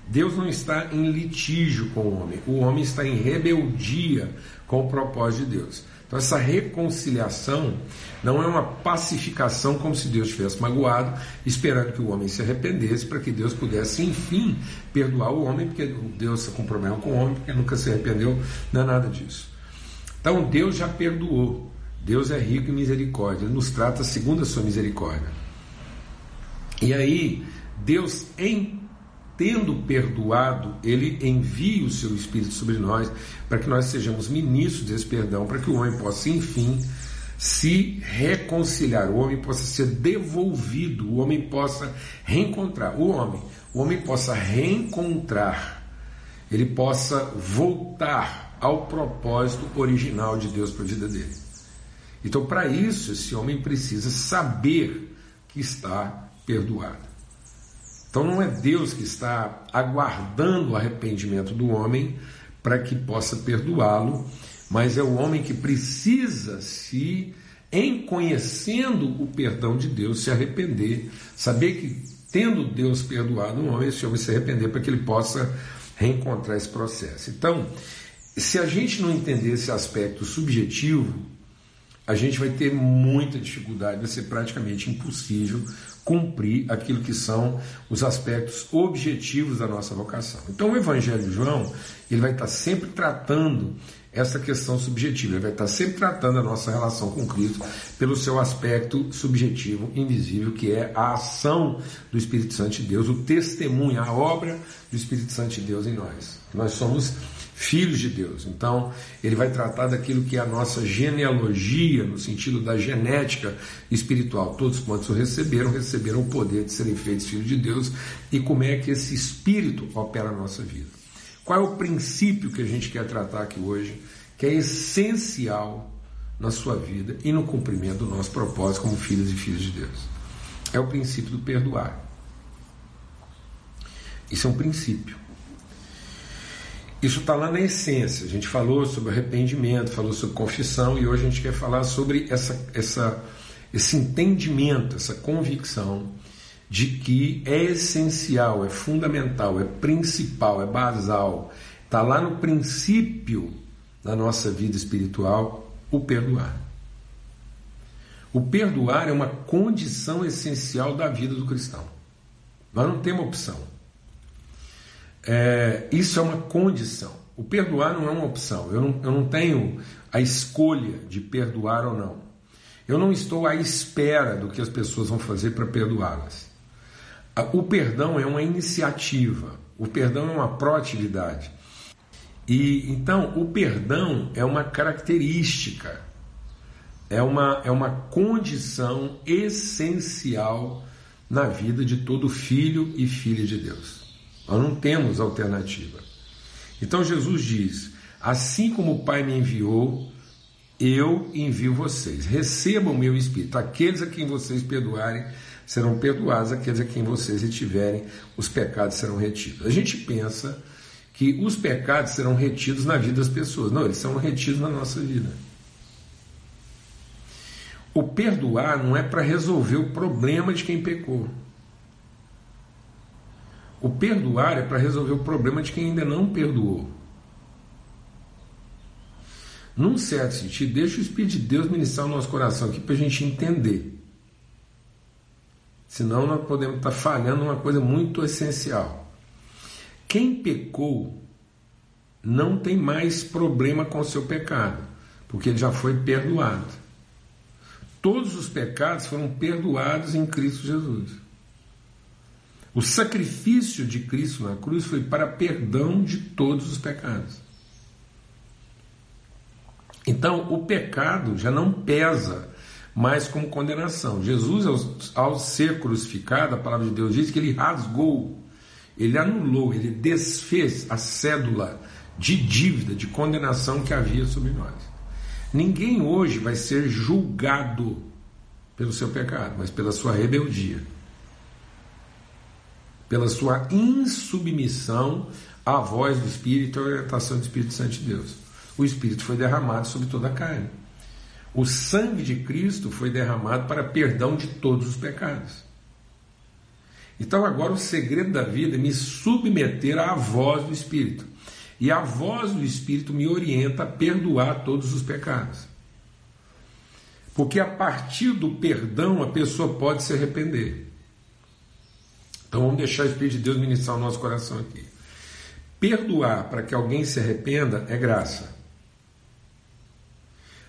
Deus 0.10 0.36
não 0.36 0.48
está 0.50 0.90
em 0.92 1.12
litígio 1.12 1.92
com 1.92 2.02
o 2.02 2.22
homem, 2.22 2.40
o 2.48 2.58
homem 2.60 2.84
está 2.84 3.06
em 3.06 3.16
rebeldia 3.16 4.30
com 4.66 4.82
o 4.82 4.90
propósito 4.90 5.46
de 5.46 5.58
Deus. 5.58 5.84
Então, 6.08 6.18
essa 6.18 6.40
reconciliação 6.40 7.76
não 8.24 8.42
é 8.42 8.48
uma 8.48 8.64
pacificação 8.64 9.78
como 9.78 9.96
se 9.96 10.08
Deus 10.08 10.30
tivesse 10.30 10.60
magoado, 10.60 11.22
esperando 11.46 11.94
que 11.94 12.02
o 12.02 12.10
homem 12.10 12.28
se 12.28 12.42
arrependesse, 12.42 13.06
para 13.06 13.20
que 13.20 13.32
Deus 13.32 13.54
pudesse, 13.54 14.02
enfim, 14.02 14.58
perdoar 14.92 15.32
o 15.32 15.44
homem, 15.44 15.68
porque 15.68 15.86
Deus 16.18 16.42
está 16.42 16.52
com 16.54 16.66
problema 16.66 16.98
com 16.98 17.12
o 17.12 17.16
homem, 17.16 17.36
porque 17.36 17.54
nunca 17.54 17.78
se 17.78 17.92
arrependeu, 17.92 18.40
não 18.74 18.82
é 18.82 18.86
nada 18.86 19.08
disso. 19.08 19.48
Então, 20.20 20.50
Deus 20.50 20.78
já 20.78 20.88
perdoou. 20.88 21.72
Deus 22.04 22.32
é 22.32 22.40
rico 22.40 22.72
em 22.72 22.74
misericórdia, 22.74 23.46
Ele 23.46 23.54
nos 23.54 23.70
trata 23.70 24.04
segundo 24.04 24.42
a 24.42 24.46
sua 24.46 24.64
misericórdia. 24.64 25.30
E 26.82 26.92
aí, 26.92 27.46
Deus, 27.86 28.26
em 28.38 28.79
tendo 29.40 29.74
perdoado, 29.88 30.76
ele 30.84 31.18
envia 31.26 31.86
o 31.86 31.90
seu 31.90 32.14
Espírito 32.14 32.52
sobre 32.52 32.78
nós, 32.78 33.10
para 33.48 33.58
que 33.58 33.70
nós 33.70 33.86
sejamos 33.86 34.28
ministros 34.28 34.84
desse 34.84 35.06
perdão, 35.06 35.48
para 35.48 35.60
que 35.60 35.70
o 35.70 35.76
homem 35.76 35.98
possa, 35.98 36.28
enfim, 36.30 36.78
se 37.38 38.02
reconciliar, 38.04 39.10
o 39.10 39.16
homem 39.16 39.38
possa 39.38 39.64
ser 39.64 39.86
devolvido, 39.86 41.08
o 41.08 41.20
homem 41.20 41.44
possa 41.44 41.96
reencontrar, 42.26 43.00
o 43.00 43.12
homem, 43.12 43.42
o 43.74 43.80
homem 43.80 44.02
possa 44.02 44.34
reencontrar, 44.34 45.90
ele 46.52 46.66
possa 46.66 47.24
voltar 47.24 48.58
ao 48.60 48.88
propósito 48.88 49.66
original 49.80 50.38
de 50.38 50.50
Deus 50.50 50.72
para 50.72 50.84
a 50.84 50.88
vida 50.88 51.08
dele. 51.08 51.34
Então, 52.26 52.46
para 52.46 52.68
isso, 52.68 53.14
esse 53.14 53.34
homem 53.34 53.62
precisa 53.62 54.10
saber 54.10 55.16
que 55.48 55.62
está 55.62 56.30
perdoado. 56.46 57.09
Então 58.10 58.24
não 58.24 58.42
é 58.42 58.48
Deus 58.48 58.94
que 58.94 59.04
está 59.04 59.66
aguardando 59.72 60.72
o 60.72 60.76
arrependimento 60.76 61.54
do 61.54 61.70
homem 61.70 62.16
para 62.64 62.80
que 62.80 62.96
possa 62.96 63.38
perdoá-lo, 63.38 64.30
mas 64.70 64.98
é 64.98 65.04
o 65.04 65.16
homem 65.16 65.44
que 65.44 65.54
precisa 65.54 66.62
se, 66.62 67.34
em 67.72 68.02
conhecendo 68.02 69.22
o 69.22 69.28
perdão 69.28 69.78
de 69.78 69.88
Deus, 69.88 70.24
se 70.24 70.32
arrepender, 70.32 71.12
saber 71.36 71.74
que 71.74 72.20
tendo 72.32 72.66
Deus 72.66 73.02
perdoado 73.02 73.62
um 73.62 73.74
homem, 73.74 73.90
esse 73.90 74.06
homem 74.06 74.18
se 74.18 74.32
arrepender 74.32 74.70
para 74.70 74.82
que 74.82 74.90
ele 74.90 75.04
possa 75.04 75.52
reencontrar 75.96 76.58
esse 76.58 76.70
processo. 76.70 77.30
Então, 77.30 77.68
se 78.38 78.58
a 78.58 78.66
gente 78.66 79.02
não 79.02 79.12
entender 79.12 79.54
esse 79.54 79.72
aspecto 79.72 80.26
subjetivo, 80.26 81.14
a 82.08 82.16
gente 82.16 82.40
vai 82.40 82.50
ter 82.50 82.74
muita 82.74 83.38
dificuldade, 83.38 83.98
vai 83.98 84.08
ser 84.08 84.24
praticamente 84.24 84.90
impossível 84.90 85.64
cumprir 86.10 86.66
aquilo 86.72 87.02
que 87.02 87.14
são 87.14 87.62
os 87.88 88.04
aspectos 88.04 88.66
objetivos 88.72 89.60
da 89.60 89.68
nossa 89.68 89.94
vocação. 89.94 90.42
Então 90.50 90.72
o 90.72 90.76
Evangelho 90.76 91.22
de 91.22 91.32
João, 91.32 91.72
ele 92.10 92.20
vai 92.20 92.32
estar 92.32 92.48
sempre 92.48 92.90
tratando 92.90 93.76
essa 94.12 94.40
questão 94.40 94.80
subjetiva, 94.80 95.36
ele 95.36 95.44
vai 95.44 95.52
estar 95.52 95.68
sempre 95.68 96.00
tratando 96.00 96.40
a 96.40 96.42
nossa 96.42 96.72
relação 96.72 97.12
com 97.12 97.28
Cristo 97.28 97.64
pelo 98.00 98.16
seu 98.16 98.40
aspecto 98.40 99.14
subjetivo, 99.14 99.92
invisível, 99.94 100.54
que 100.54 100.72
é 100.72 100.92
a 100.96 101.14
ação 101.14 101.80
do 102.12 102.18
Espírito 102.18 102.56
Santo 102.56 102.78
de 102.78 102.84
Deus, 102.88 103.08
o 103.08 103.22
testemunho, 103.22 104.02
a 104.02 104.12
obra 104.12 104.58
do 104.90 104.98
Espírito 104.98 105.32
Santo 105.32 105.54
de 105.54 105.62
Deus 105.62 105.86
em 105.86 105.94
nós. 105.94 106.40
Nós 106.56 106.72
somos 106.72 107.14
filhos 107.60 108.00
de 108.00 108.08
Deus. 108.08 108.46
Então, 108.46 108.94
ele 109.22 109.36
vai 109.36 109.52
tratar 109.52 109.88
daquilo 109.88 110.24
que 110.24 110.38
é 110.38 110.40
a 110.40 110.46
nossa 110.46 110.86
genealogia, 110.86 112.06
no 112.06 112.18
sentido 112.18 112.62
da 112.62 112.78
genética 112.78 113.54
espiritual. 113.92 114.56
Todos 114.56 114.80
quantos 114.80 115.10
o 115.10 115.14
receberam, 115.14 115.70
receberam 115.70 116.22
o 116.22 116.26
poder 116.28 116.64
de 116.64 116.72
serem 116.72 116.96
feitos 116.96 117.28
filhos 117.28 117.46
de 117.46 117.58
Deus 117.58 117.92
e 118.32 118.40
como 118.40 118.64
é 118.64 118.78
que 118.78 118.92
esse 118.92 119.14
espírito 119.14 119.90
opera 119.94 120.32
na 120.32 120.38
nossa 120.38 120.64
vida. 120.64 120.88
Qual 121.44 121.60
é 121.60 121.62
o 121.62 121.76
princípio 121.76 122.50
que 122.50 122.62
a 122.62 122.66
gente 122.66 122.90
quer 122.90 123.06
tratar 123.06 123.42
aqui 123.42 123.60
hoje, 123.60 124.02
que 124.38 124.46
é 124.46 124.54
essencial 124.54 125.94
na 126.40 126.52
sua 126.52 126.78
vida 126.78 127.18
e 127.26 127.34
no 127.34 127.44
cumprimento 127.44 128.06
do 128.06 128.16
nosso 128.16 128.32
propósito 128.32 128.84
como 128.84 128.96
filhos 128.96 129.30
e 129.32 129.34
filhas 129.34 129.62
de 129.64 129.72
Deus? 129.72 130.00
É 130.72 130.80
o 130.80 130.88
princípio 130.88 131.32
do 131.32 131.40
perdoar. 131.40 132.08
Isso 134.32 134.48
é 134.48 134.50
um 134.50 134.54
princípio. 134.54 135.18
Isso 137.02 137.22
está 137.22 137.34
lá 137.34 137.50
na 137.50 137.62
essência. 137.62 138.26
A 138.26 138.30
gente 138.30 138.48
falou 138.48 138.86
sobre 138.86 139.12
arrependimento, 139.12 139.92
falou 139.92 140.12
sobre 140.12 140.36
confissão 140.36 140.98
e 140.98 141.08
hoje 141.08 141.26
a 141.26 141.30
gente 141.30 141.42
quer 141.42 141.54
falar 141.54 141.84
sobre 141.86 142.28
essa, 142.30 142.68
essa, 142.74 143.24
esse 143.74 143.96
entendimento, 143.96 144.98
essa 144.98 145.14
convicção 145.14 146.10
de 146.70 146.88
que 146.88 147.42
é 147.46 147.64
essencial, 147.64 148.66
é 148.66 148.70
fundamental, 148.70 149.60
é 149.60 149.64
principal, 149.64 150.62
é 150.62 150.66
basal, 150.66 151.54
está 151.86 152.02
lá 152.02 152.22
no 152.22 152.38
princípio 152.38 153.54
na 154.04 154.16
nossa 154.16 154.52
vida 154.52 154.76
espiritual 154.76 155.72
o 155.90 156.02
perdoar. 156.02 156.56
O 158.32 158.42
perdoar 158.42 159.08
é 159.08 159.12
uma 159.12 159.28
condição 159.28 160.24
essencial 160.24 160.96
da 160.96 161.08
vida 161.08 161.34
do 161.34 161.46
cristão. 161.46 161.84
Nós 162.72 162.88
não 162.88 163.00
temos 163.00 163.26
opção. 163.26 163.58
É, 165.24 165.88
isso 165.92 166.20
é 166.20 166.22
uma 166.22 166.38
condição. 166.38 167.14
O 167.36 167.44
perdoar 167.44 167.94
não 167.94 168.08
é 168.08 168.12
uma 168.12 168.26
opção. 168.26 168.72
Eu 168.72 168.82
não, 168.82 169.02
eu 169.04 169.12
não 169.12 169.26
tenho 169.26 169.80
a 170.12 170.20
escolha 170.20 171.00
de 171.08 171.22
perdoar 171.22 171.86
ou 171.86 171.98
não. 171.98 172.18
Eu 172.88 172.98
não 172.98 173.12
estou 173.12 173.46
à 173.46 173.56
espera 173.56 174.36
do 174.36 174.50
que 174.50 174.62
as 174.62 174.68
pessoas 174.68 175.10
vão 175.10 175.20
fazer 175.20 175.52
para 175.52 175.66
perdoá-las. 175.66 176.50
O 177.54 177.64
perdão 177.64 178.20
é 178.20 178.26
uma 178.26 178.42
iniciativa, 178.42 179.60
o 179.78 179.88
perdão 179.88 180.30
é 180.30 180.34
uma 180.34 180.58
proatividade. 180.58 181.52
E 182.48 182.92
então 182.92 183.40
o 183.40 183.46
perdão 183.46 184.32
é 184.34 184.44
uma 184.44 184.64
característica, 184.64 186.02
é 187.10 187.22
uma, 187.22 187.62
é 187.64 187.72
uma 187.72 187.92
condição 188.10 189.20
essencial 189.26 190.84
na 191.30 191.44
vida 191.44 191.86
de 191.86 191.98
todo 191.98 192.28
filho 192.28 192.92
e 192.98 193.08
filha 193.08 193.46
de 193.46 193.58
Deus. 193.60 193.99
Nós 194.50 194.62
não 194.62 194.76
temos 194.76 195.20
alternativa. 195.20 196.00
Então 196.82 197.04
Jesus 197.04 197.44
diz: 197.44 197.92
Assim 198.20 198.74
como 198.74 198.96
o 198.96 199.04
Pai 199.04 199.22
me 199.22 199.38
enviou, 199.38 200.12
eu 200.80 201.30
envio 201.34 201.74
vocês. 201.74 202.26
Recebam 202.26 202.94
o 202.94 202.98
meu 202.98 203.16
Espírito. 203.16 203.58
Aqueles 203.58 204.02
a 204.02 204.08
quem 204.08 204.26
vocês 204.26 204.64
perdoarem 204.64 205.26
serão 205.66 206.00
perdoados, 206.00 206.52
aqueles 206.52 206.80
a 206.80 206.86
quem 206.86 207.04
vocês 207.04 207.44
retiverem, 207.44 208.06
os 208.36 208.48
pecados 208.48 208.96
serão 208.96 209.18
retidos. 209.18 209.68
A 209.68 209.70
gente 209.70 209.98
pensa 209.98 210.58
que 211.14 211.40
os 211.44 211.56
pecados 211.56 212.14
serão 212.14 212.34
retidos 212.34 212.86
na 212.86 212.98
vida 212.98 213.18
das 213.18 213.30
pessoas. 213.30 213.72
Não, 213.72 213.86
eles 213.86 213.98
são 213.98 214.16
retidos 214.18 214.60
na 214.60 214.70
nossa 214.70 215.00
vida. 215.00 215.30
O 217.94 218.02
perdoar 218.02 218.84
não 218.84 218.98
é 218.98 219.04
para 219.04 219.22
resolver 219.22 219.76
o 219.76 219.92
problema 219.92 220.54
de 220.54 220.64
quem 220.64 220.82
pecou. 220.82 221.30
O 223.82 223.90
perdoar 223.90 224.58
é 224.58 224.62
para 224.62 224.78
resolver 224.78 225.14
o 225.14 225.20
problema 225.20 225.62
de 225.62 225.72
quem 225.72 225.86
ainda 225.86 226.04
não 226.04 226.28
perdoou. 226.30 226.90
Num 229.76 229.98
certo 229.98 230.34
sentido, 230.34 230.74
deixa 230.74 230.98
o 230.98 231.02
Espírito 231.02 231.32
de 231.32 231.40
Deus 231.40 231.70
ministrar 231.70 232.06
o 232.06 232.10
nosso 232.10 232.28
coração 232.28 232.70
aqui 232.70 232.82
para 232.82 232.96
a 232.96 232.98
gente 232.98 233.24
entender. 233.24 233.98
Senão 235.88 236.28
nós 236.28 236.46
podemos 236.46 236.78
estar 236.78 236.92
falhando 236.92 237.44
uma 237.44 237.56
coisa 237.56 237.80
muito 237.80 238.24
essencial. 238.24 239.10
Quem 240.08 240.36
pecou 240.36 241.24
não 242.22 242.60
tem 242.60 242.76
mais 242.76 243.24
problema 243.24 243.86
com 243.86 244.00
o 244.00 244.04
seu 244.04 244.24
pecado, 244.24 244.84
porque 245.30 245.50
ele 245.50 245.58
já 245.58 245.72
foi 245.72 245.96
perdoado. 245.98 246.68
Todos 248.02 248.36
os 248.36 248.50
pecados 248.50 249.08
foram 249.08 249.30
perdoados 249.32 250.14
em 250.14 250.26
Cristo 250.26 250.68
Jesus. 250.68 251.12
O 252.80 252.82
sacrifício 252.82 253.86
de 253.86 254.00
Cristo 254.00 254.46
na 254.46 254.56
cruz 254.56 254.86
foi 254.86 255.04
para 255.04 255.28
perdão 255.28 256.02
de 256.02 256.16
todos 256.16 256.72
os 256.72 256.78
pecados. 256.78 257.42
Então, 260.08 260.54
o 260.54 260.66
pecado 260.66 261.38
já 261.38 261.52
não 261.52 261.74
pesa 261.74 262.48
mais 262.96 263.28
como 263.28 263.50
condenação. 263.50 264.24
Jesus, 264.24 264.66
ao, 264.66 265.26
ao, 265.26 265.38
ser 265.38 265.82
crucificado, 265.82 266.56
a 266.56 266.58
palavra 266.58 266.88
de 266.88 266.94
Deus 266.94 267.16
diz 267.16 267.30
que 267.30 267.40
ele 267.40 267.52
rasgou, 267.52 268.42
ele 268.98 269.18
anulou, 269.18 269.74
ele 269.74 269.92
desfez 269.92 270.90
a 270.90 270.96
cédula 270.96 271.82
de 272.18 272.38
dívida, 272.38 272.96
de 272.96 273.08
condenação 273.08 273.84
que 273.84 273.94
havia 273.94 274.26
sobre 274.26 274.52
nós. 274.52 274.76
Ninguém 275.54 276.02
hoje 276.02 276.40
vai 276.40 276.56
ser 276.56 276.88
julgado 276.88 278.02
pelo 278.78 278.94
seu 278.94 279.10
pecado, 279.10 279.56
mas 279.58 279.70
pela 279.70 279.92
sua 279.92 280.14
rebeldia, 280.14 280.82
pela 283.10 283.28
sua 283.28 283.68
insubmissão 283.72 285.28
à 285.66 285.78
voz 285.78 286.20
do 286.20 286.28
Espírito 286.28 286.80
e 286.80 286.82
à 286.82 286.86
orientação 286.86 287.38
do 287.38 287.44
Espírito 287.44 287.74
Santo 287.74 287.90
de 287.90 288.00
Deus 288.00 288.50
o 288.80 288.86
Espírito 288.86 289.26
foi 289.26 289.36
derramado 289.36 289.88
sobre 289.88 290.08
toda 290.08 290.30
a 290.30 290.34
carne. 290.34 290.70
O 291.54 291.66
sangue 291.66 292.24
de 292.24 292.38
Cristo 292.38 292.90
foi 292.90 293.10
derramado 293.10 293.68
para 293.68 293.84
perdão 293.84 294.38
de 294.38 294.48
todos 294.48 294.88
os 294.88 294.96
pecados. 294.96 295.66
Então 297.20 297.46
agora 297.46 297.74
o 297.74 297.78
segredo 297.78 298.32
da 298.32 298.44
vida 298.44 298.76
é 298.76 298.78
me 298.78 298.94
submeter 298.94 300.00
à 300.00 300.16
voz 300.16 300.64
do 300.64 300.72
Espírito. 300.72 301.26
E 301.78 301.92
a 301.92 302.00
voz 302.00 302.54
do 302.54 302.64
Espírito 302.64 303.14
me 303.14 303.28
orienta 303.28 303.84
a 303.84 303.86
perdoar 303.86 304.64
todos 304.64 304.94
os 304.94 305.02
pecados. 305.02 305.68
Porque 307.34 307.60
a 307.60 307.66
partir 307.66 308.32
do 308.32 308.52
perdão 308.52 309.22
a 309.22 309.28
pessoa 309.28 309.78
pode 309.78 310.04
se 310.04 310.14
arrepender. 310.14 310.89
Então 312.50 312.62
vamos 312.62 312.78
deixar 312.78 313.04
o 313.04 313.06
Espírito 313.06 313.38
de 313.38 313.44
Deus 313.44 313.58
ministrar 313.58 313.96
o 313.96 314.00
nosso 314.00 314.20
coração 314.20 314.58
aqui. 314.58 314.84
Perdoar 315.80 316.50
para 316.50 316.64
que 316.64 316.74
alguém 316.74 317.06
se 317.06 317.20
arrependa 317.20 317.86
é 317.88 317.96
graça. 317.96 318.58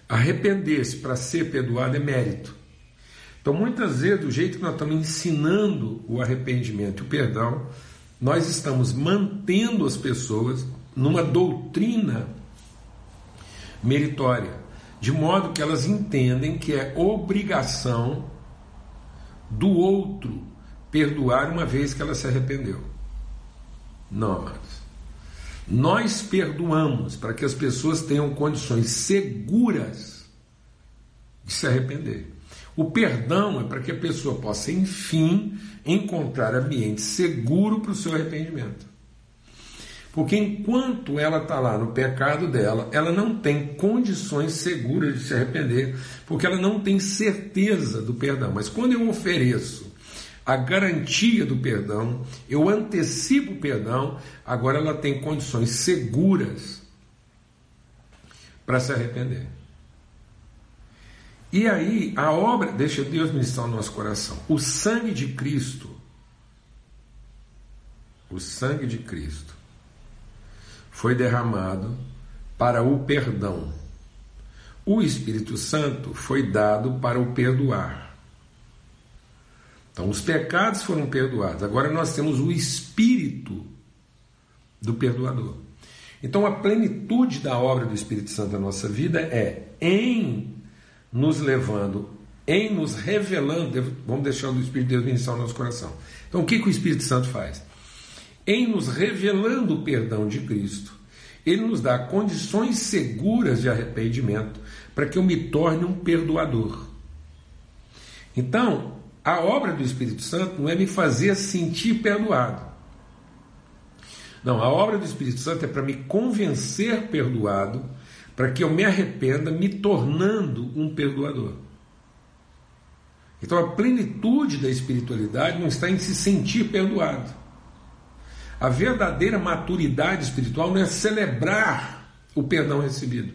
Arrepender-se 0.07 0.97
para 0.97 1.17
ser 1.17 1.51
perdoado 1.51 1.97
é 1.97 1.99
mérito. 1.99 2.55
Então, 3.41 3.55
muitas 3.55 4.01
vezes, 4.01 4.21
do 4.21 4.31
jeito 4.31 4.59
que 4.59 4.63
nós 4.63 4.75
estamos 4.75 4.95
ensinando 4.95 6.05
o 6.07 6.21
arrependimento 6.21 7.03
e 7.03 7.07
o 7.07 7.09
perdão, 7.09 7.67
nós 8.21 8.47
estamos 8.47 8.93
mantendo 8.93 9.87
as 9.87 9.97
pessoas 9.97 10.67
numa 10.95 11.23
doutrina 11.23 12.29
meritória, 13.83 14.53
de 15.01 15.11
modo 15.11 15.55
que 15.55 15.63
elas 15.63 15.87
entendem 15.87 16.59
que 16.59 16.75
é 16.75 16.93
obrigação 16.95 18.27
do 19.49 19.71
outro 19.71 20.50
perdoar 20.91 21.51
uma 21.51 21.65
vez 21.65 21.95
que 21.95 22.03
ela 22.03 22.15
se 22.15 22.27
arrependeu. 22.27 22.81
Não, 24.11 24.39
amados. 24.39 24.81
Nós 25.69 26.21
perdoamos 26.21 27.15
para 27.15 27.33
que 27.33 27.45
as 27.45 27.55
pessoas 27.55 28.03
tenham 28.03 28.31
condições 28.35 28.91
seguras 28.91 30.25
de 31.45 31.53
se 31.53 31.67
arrepender. 31.67 32.33
O 32.75 32.91
perdão 32.91 33.61
é 33.61 33.65
para 33.65 33.81
que 33.81 33.93
a 33.93 33.97
pessoa 33.97 34.41
possa, 34.41 34.73
enfim, 34.73 35.59
encontrar 35.85 36.55
ambiente 36.55 37.03
seguro 37.03 37.81
para 37.81 37.93
o 37.93 37.95
seu 37.95 38.15
arrependimento. 38.15 38.91
Porque 40.13 40.37
enquanto 40.37 41.21
ela 41.21 41.43
está 41.43 41.61
lá 41.61 41.79
no 41.79 41.93
pecado 41.93 42.49
dela, 42.49 42.89
ela 42.91 43.13
não 43.13 43.37
tem 43.39 43.75
condições 43.75 44.53
seguras 44.55 45.19
de 45.19 45.25
se 45.25 45.35
arrepender, 45.35 45.97
porque 46.27 46.47
ela 46.47 46.57
não 46.57 46.81
tem 46.81 46.99
certeza 46.99 48.03
do 48.03 48.15
perdão. 48.15 48.51
Mas 48.53 48.69
quando 48.69 48.95
eu 48.95 49.09
ofereço 49.09 49.90
a 50.51 50.57
garantia 50.57 51.47
do 51.47 51.57
perdão, 51.57 52.27
eu 52.49 52.69
antecipo 52.69 53.53
o 53.53 53.61
perdão, 53.61 54.19
agora 54.45 54.79
ela 54.79 54.95
tem 54.95 55.21
condições 55.21 55.71
seguras 55.71 56.83
para 58.67 58.81
se 58.81 58.93
arrepender. 58.93 59.47
E 61.53 61.69
aí, 61.69 62.13
a 62.17 62.33
obra, 62.33 62.73
deixa 62.73 63.05
Deus 63.05 63.31
ministrar 63.31 63.69
no 63.69 63.77
nosso 63.77 63.93
coração, 63.93 64.37
o 64.49 64.59
sangue 64.59 65.13
de 65.13 65.35
Cristo, 65.35 65.89
o 68.29 68.41
sangue 68.41 68.89
de 68.89 68.99
Cristo, 68.99 69.55
foi 70.91 71.15
derramado 71.15 71.97
para 72.59 72.83
o 72.83 73.05
perdão. 73.05 73.73
O 74.85 75.01
Espírito 75.01 75.57
Santo 75.57 76.13
foi 76.13 76.51
dado 76.51 76.99
para 76.99 77.21
o 77.21 77.35
perdoar. 77.35 78.10
Então, 80.01 80.09
os 80.09 80.23
pecados 80.23 80.83
foram 80.83 81.05
perdoados. 81.09 81.63
Agora 81.63 81.93
nós 81.93 82.15
temos 82.15 82.41
o 82.41 82.51
espírito 82.51 83.67
do 84.81 84.95
perdoador. 84.95 85.57
Então, 86.23 86.47
a 86.47 86.53
plenitude 86.53 87.41
da 87.41 87.59
obra 87.59 87.85
do 87.85 87.95
Espírito 87.95 88.31
Santo 88.31 88.53
na 88.53 88.59
nossa 88.59 88.89
vida 88.89 89.21
é 89.21 89.69
em 89.79 90.55
nos 91.13 91.41
levando, 91.41 92.09
em 92.47 92.73
nos 92.73 92.95
revelando. 92.95 93.95
Vamos 94.07 94.25
deixar 94.25 94.49
o 94.49 94.59
Espírito 94.59 94.89
de 94.89 94.97
Deus 94.97 95.07
iniciar 95.07 95.35
o 95.35 95.37
nosso 95.37 95.55
coração. 95.55 95.93
Então, 96.31 96.41
o 96.41 96.47
que, 96.47 96.59
que 96.59 96.69
o 96.69 96.71
Espírito 96.71 97.03
Santo 97.03 97.29
faz? 97.29 97.63
Em 98.47 98.67
nos 98.67 98.89
revelando 98.89 99.75
o 99.75 99.83
perdão 99.83 100.27
de 100.27 100.41
Cristo, 100.41 100.95
ele 101.45 101.61
nos 101.61 101.83
dá 101.83 101.99
condições 101.99 102.79
seguras 102.79 103.61
de 103.61 103.69
arrependimento 103.69 104.61
para 104.95 105.05
que 105.05 105.19
eu 105.19 105.23
me 105.23 105.37
torne 105.37 105.85
um 105.85 105.93
perdoador. 105.93 106.87
Então, 108.35 109.00
a 109.25 109.41
obra 109.41 109.73
do 109.73 109.83
Espírito 109.83 110.23
Santo 110.23 110.61
não 110.61 110.69
é 110.69 110.75
me 110.75 110.87
fazer 110.87 111.35
sentir 111.35 111.95
perdoado. 111.95 112.71
Não, 114.43 114.63
a 114.63 114.69
obra 114.69 114.97
do 114.97 115.05
Espírito 115.05 115.39
Santo 115.41 115.65
é 115.65 115.69
para 115.69 115.83
me 115.83 115.95
convencer 115.95 117.09
perdoado, 117.09 117.85
para 118.35 118.51
que 118.51 118.65
eu 118.65 118.71
me 118.71 118.85
arrependa, 118.85 119.51
me 119.51 119.69
tornando 119.69 120.73
um 120.75 120.95
perdoador. 120.95 121.53
Então 123.43 123.59
a 123.59 123.73
plenitude 123.73 124.59
da 124.59 124.69
espiritualidade 124.69 125.59
não 125.59 125.67
está 125.67 125.91
em 125.91 125.99
se 125.99 126.15
sentir 126.15 126.65
perdoado. 126.65 127.31
A 128.59 128.69
verdadeira 128.69 129.39
maturidade 129.39 130.25
espiritual 130.25 130.71
não 130.71 130.81
é 130.81 130.87
celebrar 130.87 132.15
o 132.35 132.43
perdão 132.43 132.81
recebido. 132.81 133.33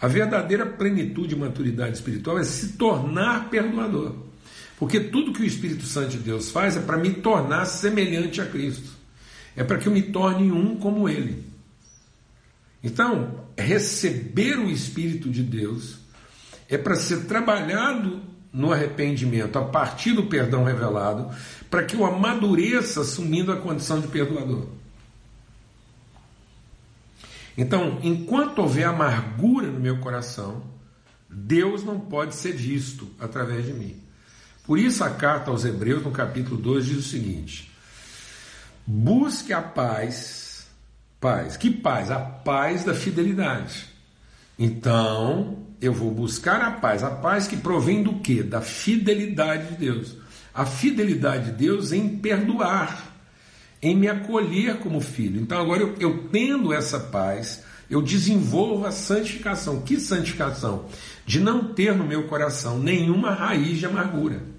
A 0.00 0.06
verdadeira 0.06 0.64
plenitude 0.64 1.34
e 1.34 1.38
maturidade 1.38 1.96
espiritual 1.96 2.38
é 2.38 2.44
se 2.44 2.74
tornar 2.74 3.50
perdoador. 3.50 4.27
Porque 4.78 5.00
tudo 5.00 5.32
que 5.32 5.42
o 5.42 5.46
Espírito 5.46 5.84
Santo 5.84 6.10
de 6.10 6.18
Deus 6.18 6.50
faz 6.50 6.76
é 6.76 6.80
para 6.80 6.96
me 6.96 7.14
tornar 7.14 7.64
semelhante 7.66 8.40
a 8.40 8.46
Cristo. 8.46 8.90
É 9.56 9.64
para 9.64 9.78
que 9.78 9.88
eu 9.88 9.92
me 9.92 10.02
torne 10.02 10.52
um 10.52 10.76
como 10.76 11.08
Ele. 11.08 11.44
Então, 12.82 13.44
receber 13.56 14.56
o 14.56 14.70
Espírito 14.70 15.30
de 15.30 15.42
Deus 15.42 15.98
é 16.68 16.78
para 16.78 16.94
ser 16.94 17.24
trabalhado 17.24 18.22
no 18.52 18.72
arrependimento 18.72 19.58
a 19.58 19.64
partir 19.64 20.12
do 20.12 20.26
perdão 20.26 20.64
revelado, 20.64 21.28
para 21.68 21.84
que 21.84 21.96
eu 21.96 22.06
amadureça 22.06 23.00
assumindo 23.00 23.52
a 23.52 23.56
condição 23.56 24.00
de 24.00 24.08
perdoador. 24.08 24.66
Então, 27.56 27.98
enquanto 28.02 28.60
houver 28.60 28.84
amargura 28.86 29.66
no 29.66 29.80
meu 29.80 29.98
coração, 29.98 30.62
Deus 31.28 31.82
não 31.84 31.98
pode 31.98 32.36
ser 32.36 32.52
visto 32.52 33.08
através 33.18 33.66
de 33.66 33.72
mim. 33.72 34.07
Por 34.68 34.78
isso, 34.78 35.02
a 35.02 35.08
carta 35.08 35.50
aos 35.50 35.64
Hebreus, 35.64 36.04
no 36.04 36.10
capítulo 36.10 36.58
2, 36.58 36.84
diz 36.84 36.98
o 36.98 37.02
seguinte: 37.02 37.72
Busque 38.86 39.50
a 39.50 39.62
paz, 39.62 40.66
paz, 41.18 41.56
que 41.56 41.70
paz? 41.70 42.10
A 42.10 42.18
paz 42.18 42.84
da 42.84 42.92
fidelidade. 42.92 43.86
Então, 44.58 45.66
eu 45.80 45.94
vou 45.94 46.10
buscar 46.10 46.60
a 46.60 46.70
paz, 46.72 47.02
a 47.02 47.10
paz 47.10 47.48
que 47.48 47.56
provém 47.56 48.02
do 48.02 48.16
que? 48.16 48.42
Da 48.42 48.60
fidelidade 48.60 49.68
de 49.68 49.76
Deus. 49.76 50.16
A 50.52 50.66
fidelidade 50.66 51.46
de 51.46 51.52
Deus 51.52 51.90
em 51.90 52.18
perdoar 52.18 53.08
em 53.80 53.96
me 53.96 54.06
acolher 54.06 54.80
como 54.80 55.00
filho. 55.00 55.40
Então 55.40 55.58
agora 55.58 55.80
eu, 55.80 55.94
eu 55.98 56.28
tendo 56.30 56.74
essa 56.74 57.00
paz, 57.00 57.64
eu 57.88 58.02
desenvolvo 58.02 58.84
a 58.84 58.90
santificação. 58.90 59.80
Que 59.80 59.98
santificação? 59.98 60.84
De 61.24 61.40
não 61.40 61.72
ter 61.72 61.94
no 61.94 62.04
meu 62.04 62.24
coração 62.24 62.78
nenhuma 62.78 63.30
raiz 63.30 63.78
de 63.78 63.86
amargura. 63.86 64.57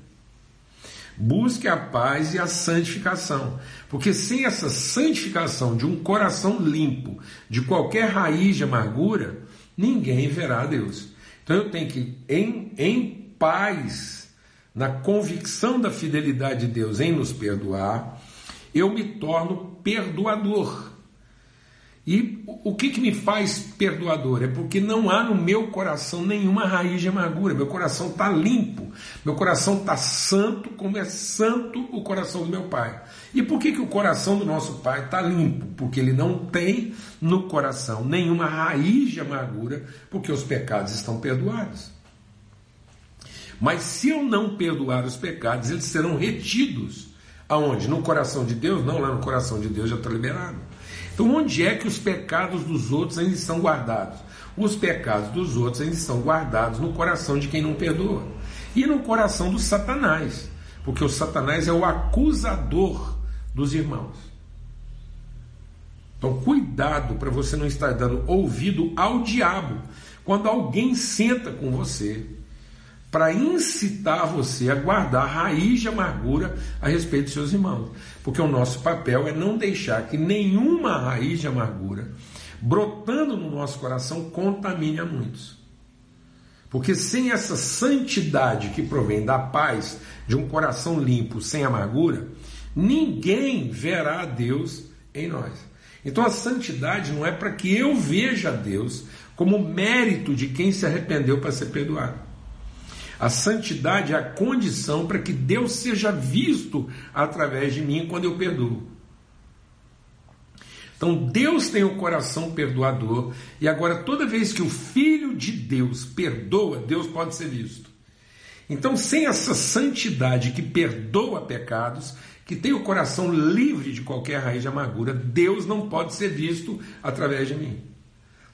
Busque 1.19 1.67
a 1.67 1.75
paz 1.75 2.33
e 2.33 2.39
a 2.39 2.47
santificação, 2.47 3.59
porque 3.89 4.13
sem 4.13 4.45
essa 4.45 4.69
santificação 4.69 5.75
de 5.75 5.85
um 5.85 5.97
coração 5.97 6.59
limpo, 6.59 7.19
de 7.49 7.61
qualquer 7.61 8.09
raiz 8.09 8.55
de 8.55 8.63
amargura, 8.63 9.41
ninguém 9.75 10.29
verá 10.29 10.61
a 10.61 10.65
Deus. 10.65 11.09
Então 11.43 11.57
eu 11.57 11.69
tenho 11.69 11.89
que, 11.89 12.17
em, 12.29 12.71
em 12.77 13.33
paz, 13.37 14.29
na 14.73 14.87
convicção 14.87 15.79
da 15.79 15.91
fidelidade 15.91 16.67
de 16.67 16.71
Deus 16.71 17.01
em 17.01 17.11
nos 17.11 17.33
perdoar, 17.33 18.21
eu 18.73 18.89
me 18.89 19.03
torno 19.03 19.77
perdoador. 19.83 20.88
E 22.11 22.43
o 22.63 22.73
que, 22.73 22.89
que 22.89 22.99
me 22.99 23.13
faz 23.13 23.59
perdoador? 23.77 24.41
É 24.41 24.47
porque 24.47 24.81
não 24.81 25.11
há 25.11 25.23
no 25.23 25.35
meu 25.35 25.67
coração 25.67 26.25
nenhuma 26.25 26.65
raiz 26.65 27.01
de 27.01 27.07
amargura. 27.07 27.53
Meu 27.53 27.67
coração 27.67 28.07
está 28.07 28.27
limpo. 28.27 28.91
Meu 29.23 29.35
coração 29.35 29.77
está 29.77 29.95
santo, 29.95 30.71
como 30.71 30.97
é 30.97 31.05
santo 31.05 31.87
o 31.95 32.01
coração 32.01 32.45
do 32.45 32.49
meu 32.49 32.63
Pai. 32.63 32.99
E 33.31 33.43
por 33.43 33.59
que, 33.59 33.73
que 33.73 33.79
o 33.79 33.85
coração 33.85 34.39
do 34.39 34.43
nosso 34.43 34.79
Pai 34.79 35.05
está 35.05 35.21
limpo? 35.21 35.67
Porque 35.77 35.99
ele 35.99 36.11
não 36.11 36.47
tem 36.47 36.95
no 37.21 37.43
coração 37.43 38.03
nenhuma 38.03 38.47
raiz 38.47 39.11
de 39.11 39.19
amargura, 39.19 39.85
porque 40.09 40.31
os 40.31 40.41
pecados 40.41 40.95
estão 40.95 41.19
perdoados. 41.19 41.91
Mas 43.61 43.83
se 43.83 44.09
eu 44.09 44.23
não 44.23 44.57
perdoar 44.57 45.05
os 45.05 45.15
pecados, 45.15 45.69
eles 45.69 45.83
serão 45.83 46.17
retidos 46.17 47.09
Aonde? 47.49 47.87
No 47.87 48.03
coração 48.03 48.45
de 48.45 48.53
Deus? 48.53 48.85
Não, 48.85 48.99
lá 48.99 49.11
no 49.11 49.21
coração 49.21 49.59
de 49.59 49.67
Deus 49.67 49.89
já 49.89 49.95
está 49.95 50.07
liberado. 50.07 50.68
Então, 51.19 51.35
onde 51.35 51.67
é 51.67 51.75
que 51.75 51.85
os 51.85 51.99
pecados 51.99 52.63
dos 52.63 52.93
outros 52.93 53.17
ainda 53.17 53.35
estão 53.35 53.59
guardados? 53.59 54.19
Os 54.55 54.73
pecados 54.77 55.29
dos 55.31 55.57
outros 55.57 55.81
ainda 55.81 55.93
estão 55.93 56.21
guardados 56.21 56.79
no 56.79 56.93
coração 56.93 57.37
de 57.37 57.49
quem 57.49 57.61
não 57.61 57.73
perdoa. 57.73 58.23
E 58.73 58.85
no 58.85 58.99
coração 58.99 59.51
do 59.51 59.59
Satanás. 59.59 60.49
Porque 60.81 61.03
o 61.03 61.09
Satanás 61.09 61.67
é 61.67 61.73
o 61.73 61.83
acusador 61.83 63.17
dos 63.53 63.73
irmãos. 63.73 64.15
Então, 66.17 66.39
cuidado 66.39 67.15
para 67.15 67.29
você 67.29 67.57
não 67.57 67.65
estar 67.65 67.91
dando 67.91 68.23
ouvido 68.25 68.93
ao 68.95 69.21
diabo 69.21 69.75
quando 70.23 70.47
alguém 70.47 70.95
senta 70.95 71.51
com 71.51 71.69
você 71.69 72.25
para 73.11 73.33
incitar 73.33 74.27
você 74.27 74.69
a 74.69 74.75
guardar 74.75 75.27
raiz 75.27 75.81
de 75.81 75.87
amargura 75.87 76.55
a 76.81 76.87
respeito 76.87 77.25
de 77.25 77.31
seus 77.31 77.53
irmãos. 77.53 77.89
Porque 78.23 78.41
o 78.41 78.47
nosso 78.47 78.81
papel 78.81 79.27
é 79.27 79.31
não 79.31 79.57
deixar 79.57 80.07
que 80.07 80.17
nenhuma 80.17 80.97
raiz 80.97 81.39
de 81.39 81.47
amargura 81.47 82.11
brotando 82.61 83.37
no 83.37 83.49
nosso 83.49 83.79
coração 83.79 84.29
contamine 84.29 84.99
a 84.99 85.05
muitos. 85.05 85.57
Porque 86.69 86.93
sem 86.93 87.31
essa 87.31 87.55
santidade 87.55 88.69
que 88.69 88.83
provém 88.83 89.25
da 89.25 89.39
paz 89.39 89.97
de 90.27 90.35
um 90.35 90.47
coração 90.47 90.99
limpo, 90.99 91.41
sem 91.41 91.63
amargura, 91.63 92.27
ninguém 92.75 93.69
verá 93.71 94.21
a 94.21 94.25
Deus 94.25 94.83
em 95.13 95.27
nós. 95.27 95.53
Então 96.05 96.23
a 96.23 96.29
santidade 96.29 97.11
não 97.11 97.25
é 97.25 97.31
para 97.31 97.51
que 97.51 97.75
eu 97.75 97.95
veja 97.95 98.51
Deus 98.51 99.05
como 99.35 99.57
mérito 99.57 100.35
de 100.35 100.47
quem 100.49 100.71
se 100.71 100.85
arrependeu 100.85 101.39
para 101.39 101.51
ser 101.51 101.67
perdoado. 101.67 102.28
A 103.19 103.29
santidade 103.29 104.13
é 104.13 104.15
a 104.15 104.23
condição 104.23 105.05
para 105.05 105.19
que 105.19 105.33
Deus 105.33 105.73
seja 105.73 106.11
visto 106.11 106.89
através 107.13 107.73
de 107.73 107.81
mim 107.81 108.07
quando 108.07 108.23
eu 108.23 108.37
perdoo. 108.37 108.87
Então 110.95 111.15
Deus 111.27 111.69
tem 111.69 111.83
o 111.83 111.95
coração 111.95 112.51
perdoador, 112.51 113.33
e 113.59 113.67
agora 113.67 114.03
toda 114.03 114.25
vez 114.25 114.53
que 114.53 114.61
o 114.61 114.69
Filho 114.69 115.35
de 115.35 115.51
Deus 115.51 116.05
perdoa, 116.05 116.77
Deus 116.77 117.07
pode 117.07 117.35
ser 117.35 117.47
visto. 117.47 117.89
Então, 118.69 118.95
sem 118.95 119.25
essa 119.25 119.55
santidade 119.55 120.51
que 120.51 120.61
perdoa 120.61 121.41
pecados, 121.41 122.13
que 122.45 122.55
tem 122.55 122.71
o 122.71 122.83
coração 122.83 123.33
livre 123.33 123.91
de 123.93 124.01
qualquer 124.01 124.39
raiz 124.39 124.61
de 124.61 124.67
amargura, 124.67 125.13
Deus 125.13 125.65
não 125.65 125.89
pode 125.89 126.13
ser 126.13 126.29
visto 126.29 126.79
através 127.01 127.47
de 127.47 127.55
mim. 127.55 127.88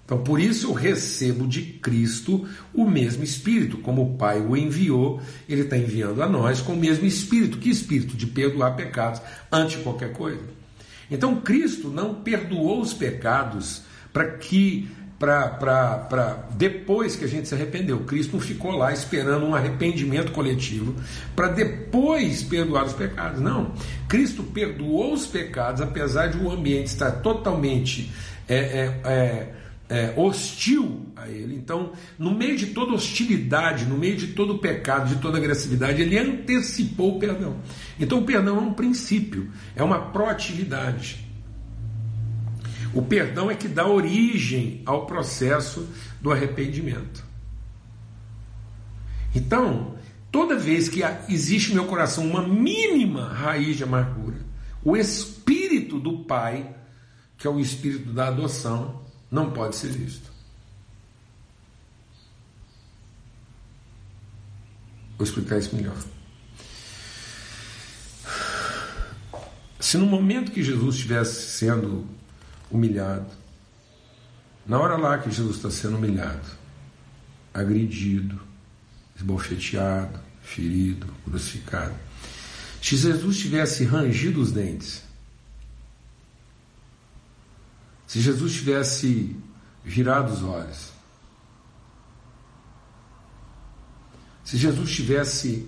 Então, 0.06 0.20
por 0.20 0.40
isso 0.40 0.68
eu 0.68 0.74
recebo 0.74 1.48
de 1.48 1.64
Cristo 1.64 2.48
o 2.72 2.88
mesmo 2.88 3.24
Espírito, 3.24 3.80
como 3.80 4.04
o 4.04 4.18
Pai 4.18 4.40
o 4.40 4.56
enviou, 4.56 5.20
ele 5.50 5.62
está 5.62 5.76
enviando 5.76 6.22
a 6.22 6.30
nós 6.30 6.62
com 6.62 6.74
o 6.74 6.78
mesmo 6.78 7.08
Espírito. 7.08 7.58
Que 7.58 7.72
Espírito? 7.72 8.16
De 8.16 8.28
perdoar 8.28 8.76
pecados 8.76 9.20
antes 9.52 9.78
de 9.78 9.84
qualquer 9.84 10.14
coisa. 10.14 10.42
Então, 11.10 11.42
Cristo 11.42 11.90
não 11.90 12.16
perdoou 12.16 12.82
os 12.82 12.94
pecados 12.94 13.82
para 14.14 14.26
que, 14.26 14.88
para 15.18 16.50
depois 16.52 17.16
que 17.16 17.26
a 17.26 17.28
gente 17.28 17.48
se 17.48 17.56
arrependeu. 17.56 18.02
Cristo 18.02 18.34
não 18.34 18.40
ficou 18.40 18.72
lá 18.72 18.94
esperando 18.94 19.44
um 19.44 19.56
arrependimento 19.56 20.32
coletivo 20.32 20.96
para 21.36 21.48
depois 21.48 22.44
perdoar 22.44 22.86
os 22.86 22.94
pecados. 22.94 23.42
Não. 23.42 23.74
Cristo 24.08 24.44
perdoou 24.44 25.14
os 25.14 25.26
pecados, 25.26 25.82
apesar 25.82 26.28
de 26.28 26.38
o 26.38 26.52
ambiente 26.52 26.88
estar 26.88 27.12
totalmente. 27.12 28.12
É, 28.48 28.56
é, 28.56 29.02
é, 29.04 29.54
é, 29.90 30.14
hostil 30.18 31.06
a 31.16 31.30
ele. 31.30 31.56
Então, 31.56 31.94
no 32.18 32.34
meio 32.34 32.58
de 32.58 32.68
toda 32.68 32.94
hostilidade, 32.94 33.86
no 33.86 33.98
meio 33.98 34.18
de 34.18 34.28
todo 34.28 34.58
pecado, 34.58 35.14
de 35.14 35.22
toda 35.22 35.38
agressividade, 35.38 36.02
ele 36.02 36.18
antecipou 36.18 37.16
o 37.16 37.20
perdão. 37.20 37.58
Então, 38.00 38.20
o 38.20 38.26
perdão 38.26 38.58
é 38.58 38.62
um 38.62 38.74
princípio, 38.74 39.52
é 39.76 39.84
uma 39.84 40.12
proatividade. 40.12 41.26
O 42.94 43.02
perdão 43.02 43.52
é 43.52 43.56
que 43.56 43.68
dá 43.68 43.88
origem 43.88 44.82
ao 44.86 45.06
processo 45.06 45.88
do 46.22 46.32
arrependimento. 46.32 47.24
Então, 49.36 49.96
toda 50.32 50.56
vez 50.56 50.88
que 50.88 51.02
existe 51.28 51.70
no 51.70 51.76
meu 51.76 51.86
coração 51.86 52.26
uma 52.26 52.48
mínima 52.48 53.28
raiz 53.28 53.76
de 53.76 53.84
amargura, 53.84 54.38
o 54.84 54.96
espírito 54.96 56.00
do 56.00 56.20
Pai, 56.24 56.74
que 57.38 57.46
é 57.46 57.50
o 57.50 57.60
espírito 57.60 58.14
da 58.14 58.30
adoção, 58.30 59.05
não 59.32 59.52
pode 59.52 59.76
ser 59.76 59.92
visto. 59.92 60.32
Vou 65.18 65.26
explicar 65.26 65.58
isso 65.58 65.76
melhor. 65.76 65.98
Se 69.80 69.98
no 69.98 70.06
momento 70.06 70.52
que 70.52 70.64
Jesus 70.64 70.96
estivesse 70.96 71.58
sendo 71.58 72.08
humilhado, 72.72 73.32
na 74.66 74.80
hora 74.80 74.98
lá 74.98 75.18
que 75.20 75.30
Jesus 75.30 75.58
está 75.58 75.70
sendo 75.70 75.98
humilhado, 75.98 76.46
agredido, 77.54 78.42
esbofeteado, 79.16 80.20
ferido, 80.42 81.08
crucificado, 81.24 81.96
se 82.82 82.98
Jesus 82.98 83.38
tivesse 83.38 83.86
rangido 83.86 84.42
os 84.42 84.52
dentes, 84.52 85.05
Se 88.08 88.22
Jesus 88.22 88.54
tivesse 88.54 89.36
virado 89.84 90.34
os 90.34 90.44
olhos, 90.44 90.92
se 94.44 94.58
Jesus 94.58 94.94
tivesse 94.94 95.68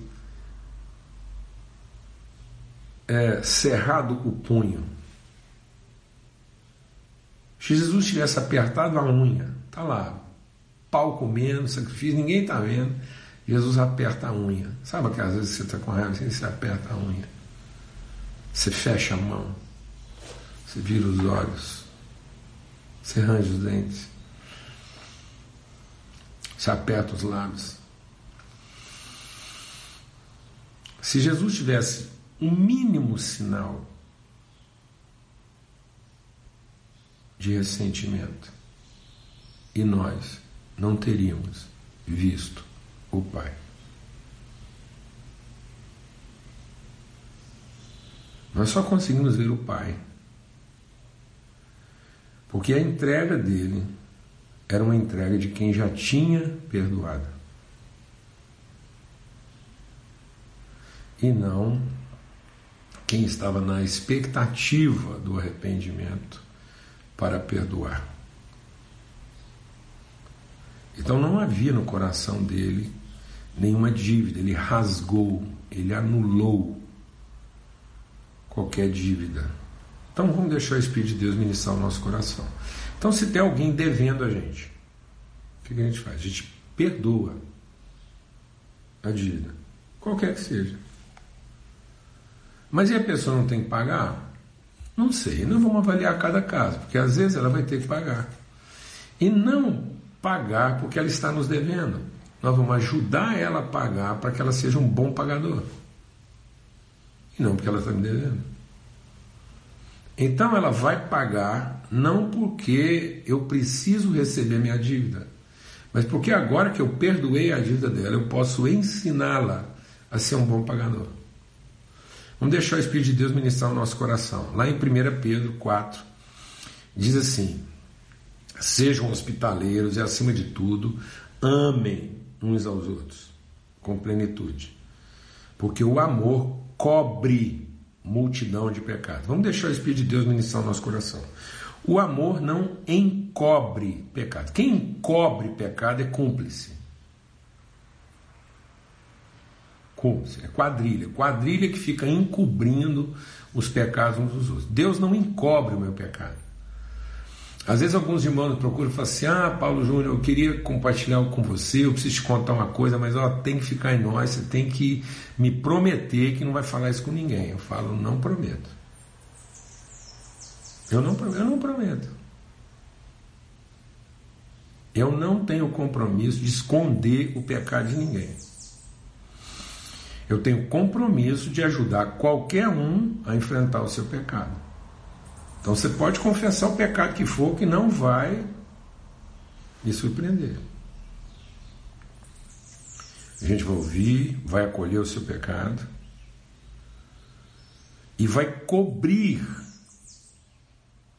é, 3.08 3.42
cerrado 3.42 4.14
o 4.28 4.32
punho, 4.32 4.98
Se 7.68 7.76
Jesus 7.76 8.06
tivesse 8.06 8.40
apertado 8.40 8.98
a 8.98 9.04
unha, 9.04 9.54
tá 9.70 9.84
lá, 9.84 10.18
pau 10.90 11.18
comendo, 11.18 11.68
sacrifício, 11.68 12.16
ninguém 12.16 12.44
está 12.44 12.62
vendo. 12.62 12.96
Jesus 13.46 13.78
aperta 13.78 14.28
a 14.28 14.32
unha. 14.32 14.70
Sabe 14.86 15.14
que 15.14 15.20
às 15.20 15.34
vezes 15.36 15.50
você 15.50 15.64
está 15.64 15.78
com 15.80 15.92
raiva 15.92 16.12
assim, 16.12 16.30
você 16.30 16.46
aperta 16.46 16.94
a 16.94 16.98
unha. 16.98 17.28
Você 18.54 18.72
fecha 18.72 19.16
a 19.16 19.18
mão. 19.18 19.54
Você 20.66 20.80
vira 20.80 21.08
os 21.08 21.20
olhos. 21.26 21.84
Você 23.08 23.22
range 23.22 23.50
os 23.52 23.60
dentes. 23.60 24.10
Você 26.58 26.70
aperta 26.70 27.16
os 27.16 27.22
lábios. 27.22 27.78
Se 31.02 31.22
Jesus 31.22 31.56
tivesse 31.56 32.10
um 32.42 32.52
mínimo 32.52 33.18
sinal 33.18 33.86
de 37.40 37.54
ressentimento 37.54 38.52
e 39.74 39.86
nós 39.86 40.40
não 40.78 40.98
teríamos 40.98 41.66
visto 42.06 42.66
o 43.10 43.22
Pai. 43.22 43.56
Nós 48.54 48.70
só 48.70 48.84
conseguimos 48.84 49.38
ver 49.38 49.50
o 49.50 49.58
Pai 49.58 49.98
porque 52.50 52.74
a 52.74 52.80
entrega 52.80 53.38
dele 53.38 53.84
era 54.68 54.84
uma 54.84 54.96
entrega 54.96 55.38
de 55.38 55.50
quem 55.50 55.74
já 55.74 55.90
tinha 55.90 56.42
perdoado. 56.70 57.28
E 61.22 61.32
não 61.32 61.82
quem 63.08 63.24
estava 63.24 63.62
na 63.62 63.82
expectativa 63.82 65.18
do 65.20 65.40
arrependimento 65.40 66.44
para 67.16 67.40
perdoar. 67.40 68.06
Então 70.98 71.20
não 71.20 71.40
havia 71.40 71.72
no 71.72 71.86
coração 71.86 72.44
dele 72.44 72.92
nenhuma 73.58 73.90
dívida, 73.90 74.40
ele 74.40 74.54
rasgou, 74.54 75.44
ele 75.72 75.94
anulou 75.94 76.82
qualquer 78.50 78.90
dívida. 78.90 79.50
Então 80.18 80.34
vamos 80.34 80.50
deixar 80.50 80.74
o 80.74 80.80
Espírito 80.80 81.10
de 81.10 81.20
Deus 81.20 81.36
ministrar 81.36 81.76
o 81.76 81.80
nosso 81.80 82.02
coração. 82.02 82.44
Então, 82.98 83.12
se 83.12 83.28
tem 83.28 83.40
alguém 83.40 83.72
devendo 83.72 84.24
a 84.24 84.30
gente, 84.32 84.66
o 85.62 85.68
que 85.68 85.80
a 85.80 85.86
gente 85.86 86.00
faz? 86.00 86.16
A 86.16 86.24
gente 86.24 86.52
perdoa 86.76 87.36
a 89.04 89.12
dívida, 89.12 89.52
qualquer 90.00 90.34
que 90.34 90.42
seja. 90.42 90.76
Mas 92.72 92.90
e 92.90 92.96
a 92.96 93.04
pessoa 93.04 93.38
não 93.38 93.46
tem 93.46 93.62
que 93.62 93.70
pagar? 93.70 94.34
Não 94.98 95.12
sei, 95.12 95.46
não 95.46 95.60
vamos 95.60 95.88
avaliar 95.88 96.18
cada 96.18 96.42
caso, 96.42 96.80
porque 96.80 96.98
às 96.98 97.18
vezes 97.18 97.38
ela 97.38 97.50
vai 97.50 97.62
ter 97.62 97.80
que 97.80 97.88
pagar. 97.88 98.28
E 99.22 99.30
não 99.30 99.88
pagar 100.20 100.80
porque 100.80 100.98
ela 100.98 101.08
está 101.08 101.32
nos 101.32 101.48
devendo. 101.48 102.02
Nós 102.42 102.58
vamos 102.58 102.76
ajudar 102.78 103.38
ela 103.38 103.60
a 103.60 103.68
pagar 103.68 104.16
para 104.16 104.32
que 104.32 104.42
ela 104.42 104.52
seja 104.52 104.80
um 104.80 104.88
bom 104.88 105.14
pagador. 105.14 105.62
E 107.38 107.44
não 107.44 107.56
porque 107.56 107.70
ela 107.70 107.78
está 107.78 107.92
me 107.92 108.02
devendo. 108.02 108.57
Então 110.18 110.56
ela 110.56 110.72
vai 110.72 111.08
pagar 111.08 111.86
não 111.92 112.32
porque 112.32 113.22
eu 113.26 113.42
preciso 113.42 114.12
receber 114.12 114.60
minha 114.60 114.78
dívida, 114.78 115.28
mas 115.94 116.06
porque 116.06 116.32
agora 116.32 116.72
que 116.72 116.82
eu 116.82 116.90
perdoei 116.90 117.52
a 117.52 117.60
dívida 117.60 117.90
dela, 117.90 118.16
eu 118.16 118.28
posso 118.28 118.68
ensiná-la 118.68 119.66
a 120.10 120.18
ser 120.18 120.36
um 120.36 120.46
bom 120.46 120.64
pagador. 120.64 121.08
Vamos 122.40 122.52
deixar 122.52 122.78
o 122.78 122.80
Espírito 122.80 123.08
de 123.08 123.14
Deus 123.14 123.32
ministrar 123.32 123.72
o 123.72 123.76
nosso 123.76 123.96
coração. 123.96 124.52
Lá 124.56 124.68
em 124.70 124.74
1 124.74 125.22
Pedro 125.22 125.54
4, 125.54 126.02
diz 126.96 127.16
assim: 127.16 127.64
Sejam 128.60 129.10
hospitaleiros 129.12 129.98
e, 129.98 130.02
acima 130.02 130.34
de 130.34 130.46
tudo, 130.46 131.00
amem 131.42 132.12
uns 132.42 132.66
aos 132.66 132.88
outros 132.88 133.32
com 133.82 133.98
plenitude, 133.98 134.76
porque 135.58 135.84
o 135.84 136.00
amor 136.00 136.60
cobre 136.78 137.67
multidão 138.08 138.72
de 138.72 138.82
pecados. 138.82 139.28
Vamos 139.28 139.44
deixar 139.44 139.68
o 139.68 139.72
Espírito 139.72 139.98
de 139.98 140.06
Deus 140.06 140.26
ministrar 140.26 140.64
o 140.64 140.66
nosso 140.66 140.82
coração. 140.82 141.22
O 141.86 142.00
amor 142.00 142.42
não 142.42 142.78
encobre 142.88 144.06
pecado. 144.14 144.52
Quem 144.52 144.74
encobre 144.74 145.50
pecado 145.50 146.02
é 146.02 146.06
cúmplice. 146.06 146.72
Cúmplice, 149.96 150.44
é 150.44 150.48
quadrilha. 150.48 151.10
Quadrilha 151.10 151.70
que 151.70 151.78
fica 151.78 152.08
encobrindo 152.08 153.16
os 153.54 153.68
pecados 153.70 154.20
uns 154.20 154.32
dos 154.32 154.50
outros. 154.50 154.68
Deus 154.68 155.00
não 155.00 155.14
encobre 155.14 155.76
o 155.76 155.80
meu 155.80 155.92
pecado. 155.92 156.47
Às 157.68 157.82
vezes 157.82 157.94
alguns 157.94 158.24
irmãos 158.24 158.58
procuram 158.58 158.90
e 158.90 158.94
falam 158.94 159.12
assim: 159.12 159.26
Ah, 159.26 159.50
Paulo 159.60 159.84
Júnior, 159.84 160.16
eu 160.16 160.20
queria 160.20 160.62
compartilhar 160.62 161.22
com 161.26 161.44
você, 161.44 161.86
eu 161.86 161.92
preciso 161.92 162.16
te 162.16 162.22
contar 162.22 162.54
uma 162.54 162.68
coisa, 162.68 162.98
mas 162.98 163.14
ó, 163.16 163.30
tem 163.42 163.60
que 163.60 163.66
ficar 163.66 163.94
em 163.94 164.02
nós, 164.02 164.30
você 164.30 164.42
tem 164.44 164.70
que 164.70 165.04
me 165.38 165.52
prometer 165.52 166.38
que 166.38 166.46
não 166.46 166.54
vai 166.54 166.64
falar 166.64 166.90
isso 166.90 167.04
com 167.04 167.12
ninguém. 167.12 167.50
Eu 167.50 167.58
falo, 167.58 167.94
não 167.94 168.22
prometo. 168.22 168.70
Eu 170.90 171.02
não, 171.02 171.14
eu 171.36 171.44
não 171.44 171.60
prometo. 171.60 172.08
Eu 174.96 175.12
não 175.12 175.44
tenho 175.44 175.68
compromisso 175.68 176.40
de 176.40 176.48
esconder 176.48 177.34
o 177.36 177.42
pecado 177.42 177.90
de 177.90 177.98
ninguém. 177.98 178.30
Eu 180.30 180.42
tenho 180.42 180.68
compromisso 180.68 181.50
de 181.50 181.62
ajudar 181.64 182.18
qualquer 182.18 182.68
um 182.70 183.16
a 183.26 183.36
enfrentar 183.36 183.82
o 183.82 183.90
seu 183.90 184.06
pecado. 184.06 184.67
Então 185.68 185.76
você 185.76 185.90
pode 185.90 186.22
confessar 186.22 186.70
o 186.70 186.78
pecado 186.78 187.14
que 187.14 187.26
for, 187.26 187.54
que 187.54 187.66
não 187.66 187.90
vai 187.90 188.42
me 189.84 189.92
surpreender. 189.92 190.58
A 193.42 193.46
gente 193.46 193.66
vai 193.66 193.76
ouvir, 193.76 194.42
vai 194.46 194.64
acolher 194.64 194.98
o 194.98 195.06
seu 195.06 195.24
pecado 195.24 195.86
e 198.18 198.26
vai 198.26 198.50
cobrir 198.50 199.46